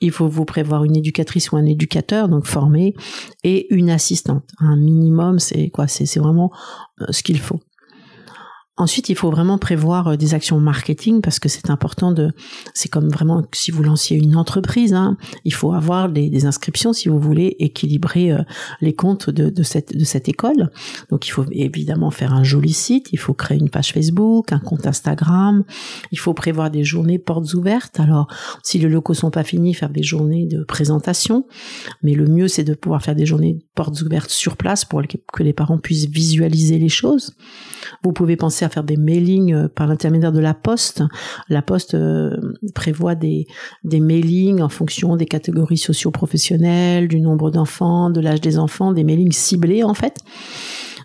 il 0.00 0.10
faut 0.10 0.28
vous 0.28 0.44
prévoir 0.44 0.84
une 0.84 0.96
éducatrice 0.96 1.52
ou 1.52 1.56
un 1.56 1.64
éducateur, 1.64 2.28
donc 2.28 2.46
formé, 2.46 2.94
et 3.44 3.72
une 3.74 3.90
assistante. 3.90 4.44
Un 4.58 4.76
minimum, 4.76 5.38
c'est 5.38 5.70
quoi? 5.70 5.86
C'est 5.86 6.18
vraiment 6.18 6.50
euh, 7.00 7.06
ce 7.10 7.22
qu'il 7.22 7.38
faut. 7.38 7.60
Ensuite, 8.78 9.08
il 9.08 9.16
faut 9.16 9.30
vraiment 9.30 9.58
prévoir 9.58 10.06
euh, 10.06 10.16
des 10.16 10.34
actions 10.34 10.60
marketing 10.60 11.20
parce 11.20 11.40
que 11.40 11.48
c'est 11.48 11.68
important 11.68 12.12
de. 12.12 12.30
C'est 12.74 12.88
comme 12.88 13.08
vraiment 13.08 13.42
si 13.52 13.72
vous 13.72 13.82
lanciez 13.82 14.16
une 14.16 14.36
entreprise, 14.36 14.94
hein, 14.94 15.16
il 15.44 15.52
faut 15.52 15.72
avoir 15.72 16.08
des, 16.08 16.46
inscriptions 16.46 16.92
si 16.92 17.08
vous 17.08 17.18
voulez 17.18 17.56
équilibrer 17.58 18.30
euh, 18.30 18.42
les 18.80 18.94
comptes 18.94 19.30
de, 19.30 19.62
cette 19.64 19.96
de 19.96 20.04
cette 20.04 20.28
école. 20.28 20.70
Donc, 21.10 21.26
il 21.26 21.32
faut 21.32 21.44
évidemment 21.50 22.12
faire 22.12 22.32
un 22.32 22.44
joli 22.44 22.72
site, 22.72 23.08
il 23.12 23.18
faut 23.18 23.34
créer 23.34 23.58
une 23.58 23.68
page 23.68 23.92
Facebook, 23.92 24.52
un 24.52 24.60
compte 24.60 24.86
Instagram, 24.86 25.64
il 26.12 26.18
faut 26.18 26.32
prévoir 26.32 26.70
des 26.70 26.84
journées 26.84 27.18
portes 27.18 27.52
ouvertes. 27.54 27.98
Alors, 27.98 28.28
si 28.62 28.78
les 28.78 28.88
locaux 28.88 29.14
sont 29.14 29.32
pas 29.32 29.42
finis, 29.42 29.74
faire 29.74 29.90
des 29.90 30.04
journées 30.04 30.46
de 30.46 30.62
présentation, 30.62 31.46
mais 32.04 32.14
le 32.14 32.26
mieux 32.26 32.46
c'est 32.46 32.64
de 32.64 32.74
pouvoir 32.74 33.02
faire 33.02 33.16
des 33.16 33.26
journées 33.26 33.58
portes 33.74 34.00
ouvertes 34.02 34.30
sur 34.30 34.56
place 34.56 34.84
pour 34.84 35.02
que 35.32 35.42
les 35.42 35.52
parents 35.52 35.78
puissent 35.78 36.08
visualiser 36.08 36.78
les 36.78 36.88
choses. 36.88 37.34
Vous 38.04 38.12
pouvez 38.12 38.36
penser 38.36 38.64
à 38.64 38.67
faire 38.68 38.84
des 38.84 38.96
mailings 38.96 39.68
par 39.68 39.86
l'intermédiaire 39.86 40.32
de 40.32 40.40
la 40.40 40.54
poste. 40.54 41.02
La 41.48 41.62
poste 41.62 41.96
prévoit 42.74 43.14
des, 43.14 43.46
des 43.84 44.00
mailings 44.00 44.60
en 44.60 44.68
fonction 44.68 45.16
des 45.16 45.26
catégories 45.26 45.78
socio-professionnelles, 45.78 47.08
du 47.08 47.20
nombre 47.20 47.50
d'enfants, 47.50 48.10
de 48.10 48.20
l'âge 48.20 48.40
des 48.40 48.58
enfants, 48.58 48.92
des 48.92 49.04
mailings 49.04 49.32
ciblés 49.32 49.82
en 49.82 49.94
fait. 49.94 50.18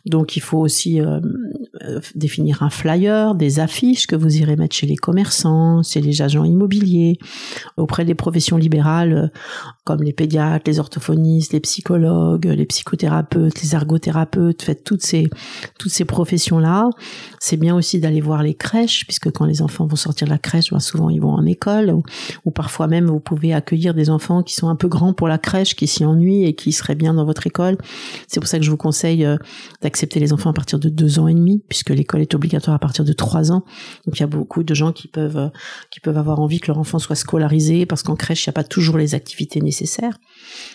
Donc 0.06 0.36
il 0.36 0.42
faut 0.42 0.58
aussi 0.58 1.00
euh, 1.00 1.22
euh, 1.82 2.02
définir 2.14 2.62
un 2.62 2.70
flyer, 2.70 3.36
des 3.36 3.62
affiches 3.62 4.06
que 4.06 4.18
vous 4.18 4.36
irez 4.36 4.58
mettre 4.58 4.76
chez 4.76 4.86
les 4.86 4.98
commerçants, 4.98 5.82
chez 5.82 6.02
les 6.02 6.22
agents 6.22 6.44
immobiliers, 6.44 7.18
auprès 7.78 8.04
des 8.04 8.14
professions 8.14 8.58
libérales 8.58 9.14
euh, 9.14 9.40
comme 9.86 10.04
les 10.04 10.12
pédiatres, 10.12 10.64
les 10.68 10.80
orthophonistes, 10.80 11.54
les 11.54 11.62
psychologues, 11.62 12.46
les 12.46 12.66
psychothérapeutes, 12.66 13.62
les 13.62 13.76
ergothérapeutes, 13.76 14.62
faites 14.62 14.84
toutes 14.84 15.04
ces 15.04 15.30
toutes 15.80 15.92
ces 15.92 16.06
professions 16.06 16.60
là. 16.60 16.90
C'est 17.40 17.58
bien 17.58 17.74
aussi 17.74 18.02
d'aller 18.02 18.22
voir 18.22 18.44
les 18.44 18.56
crèches 18.56 19.06
puisque 19.06 19.32
quand 19.32 19.46
les 19.46 19.62
enfants 19.62 19.88
vont 19.88 19.96
sortir 19.96 20.28
de 20.28 20.32
la 20.32 20.38
crèche, 20.38 20.72
ben, 20.72 20.80
souvent 20.80 21.10
ils 21.10 21.22
vont 21.22 21.34
en 21.34 21.46
école 21.46 21.92
ou, 21.92 22.04
ou 22.44 22.52
parfois 22.52 22.88
même 22.88 23.06
vous 23.06 23.22
pouvez 23.22 23.54
accueillir 23.54 23.94
des 23.94 24.10
enfants 24.10 24.44
qui 24.44 24.54
sont 24.54 24.68
un 24.68 24.76
peu 24.76 24.90
grands 24.90 25.14
pour 25.14 25.30
la 25.30 25.38
crèche, 25.38 25.76
qui 25.76 25.88
s'y 25.88 26.04
ennuient 26.04 26.44
et 26.44 26.56
qui 26.56 26.74
seraient 26.74 26.96
bien 26.96 27.14
dans 27.14 27.26
votre 27.26 27.48
école. 27.48 27.78
C'est 28.28 28.42
pour 28.42 28.50
ça 28.50 28.60
que 28.60 28.66
je 28.66 28.72
vous 28.72 28.78
conseille 28.78 29.26
accepter 29.94 30.20
les 30.20 30.34
enfants 30.34 30.50
à 30.50 30.54
partir 30.54 30.80
de 30.80 30.90
deux 30.90 31.20
ans 31.20 31.28
et 31.28 31.36
demi, 31.36 31.64
puisque 31.70 31.92
l'école 31.92 32.22
est 32.22 32.34
obligatoire 32.34 32.76
à 32.76 32.80
partir 32.80 33.06
de 33.06 33.14
trois 33.14 33.52
ans. 33.52 33.64
Donc 34.06 34.18
il 34.18 34.22
y 34.22 34.24
a 34.24 34.28
beaucoup 34.28 34.64
de 34.64 34.74
gens 34.74 34.92
qui 34.92 35.08
peuvent 35.08 35.38
euh, 35.38 35.50
qui 35.92 36.00
peuvent 36.00 36.18
avoir 36.18 36.40
envie 36.40 36.60
que 36.60 36.68
leur 36.68 36.80
enfant 36.80 36.98
soit 36.98 37.16
scolarisé, 37.16 37.86
parce 37.86 38.02
qu'en 38.02 38.16
crèche 38.16 38.44
il 38.46 38.50
n'y 38.50 38.54
a 38.54 38.60
pas 38.62 38.64
toujours 38.64 38.98
les 38.98 39.14
activités 39.14 39.62
nécessaires. 39.62 40.18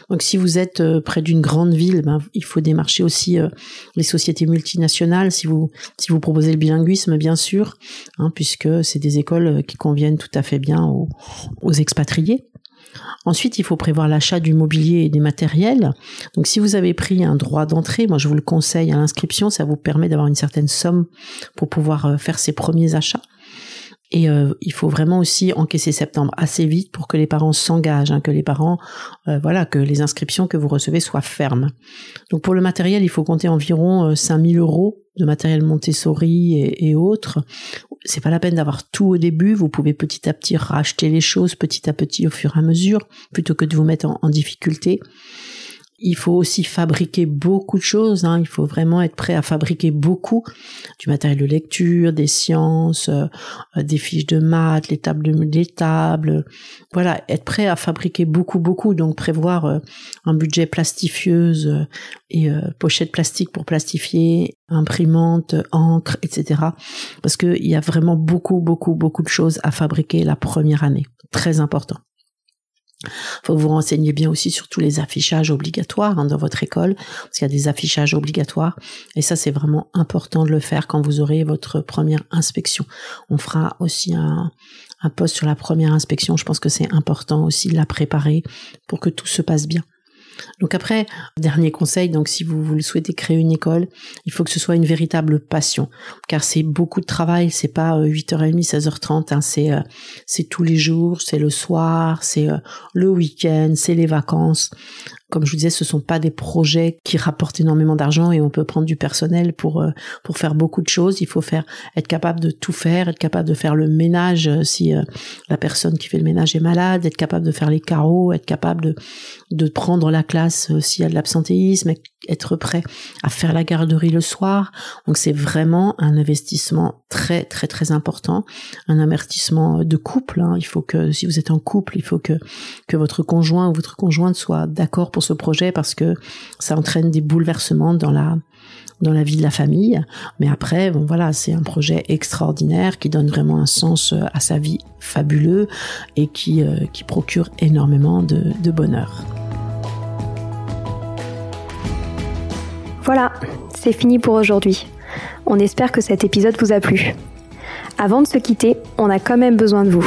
Donc 0.09 0.23
si 0.23 0.37
vous 0.37 0.57
êtes 0.57 0.81
euh, 0.81 1.01
près 1.01 1.21
d'une 1.21 1.41
grande 1.41 1.75
ville, 1.75 2.03
ben, 2.03 2.21
il 2.33 2.45
faut 2.45 2.61
démarcher 2.61 3.03
aussi 3.03 3.41
euh, 3.41 3.49
les 3.97 4.05
sociétés 4.05 4.47
multinationales. 4.47 5.33
Si 5.33 5.49
vous 5.49 5.71
si 5.99 6.13
vous 6.13 6.21
proposez 6.21 6.53
le 6.53 6.59
bilinguisme, 6.59 7.17
bien 7.17 7.35
sûr, 7.35 7.77
hein, 8.19 8.31
puisque 8.33 8.69
c'est 8.85 9.01
des 9.01 9.19
écoles 9.19 9.65
qui 9.67 9.77
conviennent 9.77 10.19
tout 10.19 10.35
à 10.35 10.43
fait 10.43 10.61
bien 10.61 10.85
aux, 10.85 11.09
aux 11.61 11.73
expatriés. 11.73 12.45
Ensuite, 13.25 13.59
il 13.59 13.65
faut 13.65 13.77
prévoir 13.77 14.09
l'achat 14.09 14.41
du 14.41 14.55
mobilier 14.55 15.05
et 15.05 15.09
des 15.09 15.21
matériels. 15.21 15.93
Donc, 16.35 16.47
si 16.47 16.61
vous 16.61 16.75
avez 16.75 16.95
pris 16.95 17.25
un 17.25 17.37
droit 17.37 17.67
d'entrée, 17.67 18.07
moi, 18.07 18.19
je 18.19 18.29
vous 18.29 18.35
le 18.35 18.41
conseille 18.41 18.93
à 18.93 18.97
l'inscription, 18.97 19.51
ça 19.51 19.65
vous 19.65 19.77
permet 19.77 20.09
d'avoir 20.09 20.29
une 20.29 20.35
certaine 20.35 20.69
somme 20.69 21.07
pour 21.57 21.69
pouvoir 21.69 22.07
euh, 22.07 22.17
faire 22.17 22.39
ses 22.39 22.53
premiers 22.53 22.95
achats. 22.95 23.23
Et 24.11 24.31
euh, 24.31 24.55
il 24.63 24.73
faut 24.73 24.89
vraiment 24.89 25.19
aussi 25.19 25.53
encaisser 25.53 25.93
septembre 25.93 26.33
assez 26.37 26.65
vite 26.65 26.91
pour 26.93 27.09
que 27.09 27.17
les 27.17 27.27
parents 27.27 27.53
s'engagent, 27.53 28.11
hein, 28.11 28.21
que 28.21 28.31
les 28.31 28.43
parents, 28.43 28.79
euh, 29.27 29.39
voilà, 29.39 29.67
que 29.67 29.79
les 29.79 30.01
inscriptions 30.01 30.47
que 30.47 30.57
vous 30.57 30.69
recevez 30.69 31.01
soient 31.01 31.21
fermes. 31.21 31.71
Donc 32.31 32.43
pour 32.43 32.55
le 32.55 32.63
matériel, 32.63 33.03
il 33.03 33.09
faut 33.09 33.25
compter 33.25 33.49
environ 33.49 34.15
5000 34.15 34.57
euh, 34.57 34.61
euros 34.61 34.97
de 35.19 35.27
matériel 35.27 35.63
Montessori 35.63 36.73
et 36.77 36.95
autres. 36.95 37.41
C'est 38.05 38.23
pas 38.23 38.31
la 38.31 38.41
peine 38.41 38.55
d'avoir 38.55 38.89
tout 38.89 39.07
au 39.07 39.19
début. 39.19 39.55
Vous 39.55 39.69
pouvez 39.69 39.93
petit 39.93 40.29
à 40.29 40.35
petit 40.35 40.57
racheter 40.57 41.09
les 41.09 41.21
choses 41.21 41.55
petit 41.55 41.89
à 41.89 41.93
petit 41.93 42.27
au 42.27 42.31
fur 42.31 42.57
et 42.57 42.59
à 42.59 42.63
mesure, 42.63 43.09
plutôt 43.33 43.55
que 43.55 43.65
de 43.65 43.77
vous 43.77 43.85
mettre 43.85 44.07
en 44.23 44.29
difficulté. 44.31 45.01
Il 46.01 46.15
faut 46.15 46.33
aussi 46.33 46.63
fabriquer 46.63 47.27
beaucoup 47.27 47.77
de 47.77 47.83
choses. 47.83 48.25
Hein. 48.25 48.39
Il 48.39 48.47
faut 48.47 48.67
vraiment 48.67 49.03
être 49.03 49.17
prêt 49.17 49.35
à 49.35 49.43
fabriquer 49.43 49.91
beaucoup 49.91 50.45
du 51.01 51.11
matériel 51.11 51.39
de 51.39 51.45
lecture, 51.45 52.13
des 52.13 52.29
sciences, 52.29 53.09
euh, 53.09 53.27
des 53.77 53.99
fiches 53.99 54.27
de 54.27 54.39
maths, 54.39 54.89
les 54.89 54.99
tables 54.99 55.35
tables. 55.75 56.45
Voilà, 56.93 57.23
être 57.29 57.45
prêt 57.45 57.67
à 57.67 57.75
fabriquer 57.75 58.25
beaucoup, 58.25 58.61
beaucoup. 58.61 58.95
Donc 58.95 59.17
prévoir 59.17 59.65
euh, 59.65 59.79
un 60.25 60.35
budget 60.35 60.67
plastifieuse 60.67 61.67
euh, 61.67 61.85
et 62.31 62.49
pochette 62.79 63.11
plastique 63.11 63.51
pour 63.51 63.65
plastifier, 63.65 64.57
imprimante, 64.69 65.55
encre, 65.73 66.17
etc. 66.23 66.61
Parce 67.23 67.37
qu'il 67.37 67.67
y 67.67 67.75
a 67.75 67.81
vraiment 67.81 68.17
beaucoup, 68.17 68.61
beaucoup, 68.61 68.95
beaucoup 68.95 69.23
de 69.23 69.29
choses 69.29 69.59
à 69.63 69.71
fabriquer 69.71 70.25
la 70.25 70.37
première 70.37 70.85
année. 70.85 71.07
Très 71.33 71.61
important 71.61 71.97
faut 73.45 73.57
vous 73.57 73.69
renseigner 73.69 74.13
bien 74.13 74.29
aussi 74.29 74.51
sur 74.51 74.69
tous 74.69 74.81
les 74.81 75.01
affichages 75.01 75.51
obligatoires 75.51 76.19
hein, 76.19 76.25
dans 76.25 76.37
votre 76.37 76.63
école, 76.63 76.95
parce 76.95 77.39
qu'il 77.39 77.43
y 77.43 77.51
a 77.51 77.55
des 77.55 77.69
affichages 77.69 78.15
obligatoires, 78.15 78.79
et 79.15 79.23
ça 79.23 79.37
c'est 79.37 79.51
vraiment 79.51 79.89
important 79.95 80.45
de 80.45 80.51
le 80.51 80.61
faire 80.61 80.87
quand 80.87 81.01
vous 81.01 81.21
aurez 81.21 81.45
votre 81.45 81.81
première 81.81 82.23
inspection. 82.31 82.85
On 83.31 83.39
fera 83.39 83.77
aussi 83.81 84.15
un, 84.15 84.51
un 85.03 85.11
poste 85.11 85.37
sur 85.37 85.47
la 85.47 85.55
première 85.55 85.93
inspection, 85.93 86.37
je 86.37 86.45
pense 86.45 86.61
que 86.61 86.69
c'est 86.69 86.93
important 86.93 87.45
aussi 87.45 87.69
de 87.69 87.77
la 87.77 87.87
préparer 87.87 88.43
pour 88.87 89.01
que 89.01 89.11
tout 89.11 89.27
se 89.27 89.43
passe 89.43 89.67
bien. 89.69 89.83
Donc 90.61 90.75
après, 90.75 91.07
dernier 91.37 91.71
conseil, 91.71 92.09
donc 92.09 92.29
si 92.29 92.45
vous, 92.45 92.63
vous 92.63 92.81
souhaitez 92.81 93.13
créer 93.13 93.37
une 93.37 93.53
école, 93.53 93.89
il 94.27 94.33
faut 94.33 94.45
que 94.45 94.51
ce 94.51 94.61
soit 94.61 94.77
une 94.77 94.85
véritable 94.85 95.41
passion, 95.41 95.89
car 96.29 96.45
c'est 96.45 96.63
beaucoup 96.63 97.01
de 97.01 97.07
travail, 97.07 97.51
c'est 97.51 97.69
pas 97.73 97.99
8h30, 97.99 98.55
euh, 98.55 98.61
16h30, 98.61 99.35
hein, 99.35 99.41
c'est 99.41 99.73
euh, 99.73 99.81
c'est 100.27 100.45
tous 100.45 100.63
les 100.63 100.77
jours, 100.77 101.21
c'est 101.21 101.39
le 101.39 101.51
soir, 101.51 102.23
c'est 102.23 102.49
euh, 102.49 102.59
le 102.95 103.09
week-end, 103.09 103.73
c'est 103.75 103.95
les 103.95 104.07
vacances. 104.07 104.71
Comme 105.31 105.45
je 105.45 105.51
vous 105.51 105.57
disais, 105.57 105.71
ce 105.71 105.85
sont 105.85 106.01
pas 106.01 106.19
des 106.19 106.31
projets 106.31 106.99
qui 107.05 107.19
rapportent 107.19 107.61
énormément 107.61 107.97
d'argent 107.97 108.33
et 108.33 108.41
on 108.41 108.49
peut 108.49 108.65
prendre 108.65 108.87
du 108.87 108.97
personnel 108.97 109.53
pour 109.53 109.83
euh, 109.83 109.91
pour 110.25 110.39
faire 110.39 110.55
beaucoup 110.55 110.81
de 110.81 110.89
choses. 110.89 111.21
Il 111.21 111.27
faut 111.27 111.43
faire 111.43 111.65
être 111.97 112.07
capable 112.07 112.41
de 112.41 112.51
tout 112.51 112.73
faire, 112.73 113.09
être 113.09 113.19
capable 113.19 113.47
de 113.47 113.55
faire 113.55 113.75
le 113.75 113.89
ménage 113.89 114.49
euh, 114.49 114.63
si 114.63 114.95
euh, 114.95 115.03
la 115.51 115.59
personne 115.59 115.99
qui 115.99 116.09
fait 116.09 116.17
le 116.17 116.25
ménage 116.25 116.57
est 116.57 116.61
malade, 116.61 117.05
être 117.05 117.17
capable 117.17 117.45
de 117.45 117.53
faire 117.53 117.69
les 117.69 117.81
carreaux, 117.81 118.33
être 118.33 118.47
capable 118.47 118.81
de 118.83 118.95
de 119.51 119.69
prendre 119.69 120.11
la 120.11 120.23
classe 120.23 120.73
s'il 120.81 121.03
y 121.03 121.07
a 121.07 121.09
de 121.09 121.15
l'absentéisme, 121.15 121.93
être 122.29 122.57
prêt 122.57 122.83
à 123.23 123.29
faire 123.29 123.53
la 123.53 123.65
garderie 123.65 124.11
le 124.11 124.21
soir. 124.21 124.73
Donc 125.07 125.17
c'est 125.17 125.33
vraiment 125.33 125.95
un 125.99 126.17
investissement 126.17 127.03
très 127.09 127.45
très 127.45 127.67
très 127.67 127.93
important, 127.93 128.45
un 128.89 128.99
investissement 128.99 129.85
de 129.85 129.97
couple. 129.97 130.41
Hein. 130.41 130.55
Il 130.57 130.67
faut 130.67 130.83
que 130.83 131.13
si 131.13 131.27
vous 131.27 131.39
êtes 131.39 131.51
en 131.51 131.59
couple, 131.59 131.97
il 131.97 132.03
faut 132.03 132.19
que 132.19 132.35
que 132.87 132.97
votre 132.97 133.23
conjoint 133.23 133.69
ou 133.69 133.73
votre 133.73 133.97
conjointe 133.97 134.35
soit 134.35 134.67
d'accord 134.67 135.11
ce 135.21 135.33
projet 135.33 135.73
parce 135.73 135.95
que 135.95 136.15
ça 136.59 136.77
entraîne 136.77 137.11
des 137.11 137.21
bouleversements 137.21 137.95
dans 137.95 138.11
la 138.11 138.37
dans 139.01 139.13
la 139.13 139.23
vie 139.23 139.37
de 139.37 139.43
la 139.43 139.51
famille. 139.51 140.01
Mais 140.41 140.49
après, 140.49 140.91
bon 140.91 141.05
voilà, 141.05 141.33
c'est 141.33 141.53
un 141.53 141.63
projet 141.63 142.05
extraordinaire 142.09 142.99
qui 142.99 143.09
donne 143.09 143.29
vraiment 143.29 143.59
un 143.59 143.67
sens 143.67 144.13
euh, 144.13 144.23
à 144.33 144.41
sa 144.41 144.59
vie 144.59 144.79
fabuleux 144.99 145.69
et 146.17 146.27
qui, 146.27 146.63
euh, 146.63 146.81
qui 146.93 147.05
procure 147.05 147.49
énormément 147.61 148.23
de, 148.23 148.53
de 148.61 148.71
bonheur. 148.71 149.25
Voilà, 153.05 153.33
c'est 153.75 153.93
fini 153.93 154.19
pour 154.19 154.35
aujourd'hui. 154.35 154.87
On 155.47 155.59
espère 155.59 155.93
que 155.93 156.01
cet 156.01 156.25
épisode 156.25 156.57
vous 156.61 156.73
a 156.73 156.81
plu. 156.81 157.15
Avant 157.97 158.21
de 158.21 158.27
se 158.27 158.39
quitter, 158.39 158.77
on 158.99 159.09
a 159.09 159.19
quand 159.19 159.39
même 159.39 159.57
besoin 159.57 159.85
de 159.85 159.91
vous. 159.91 160.07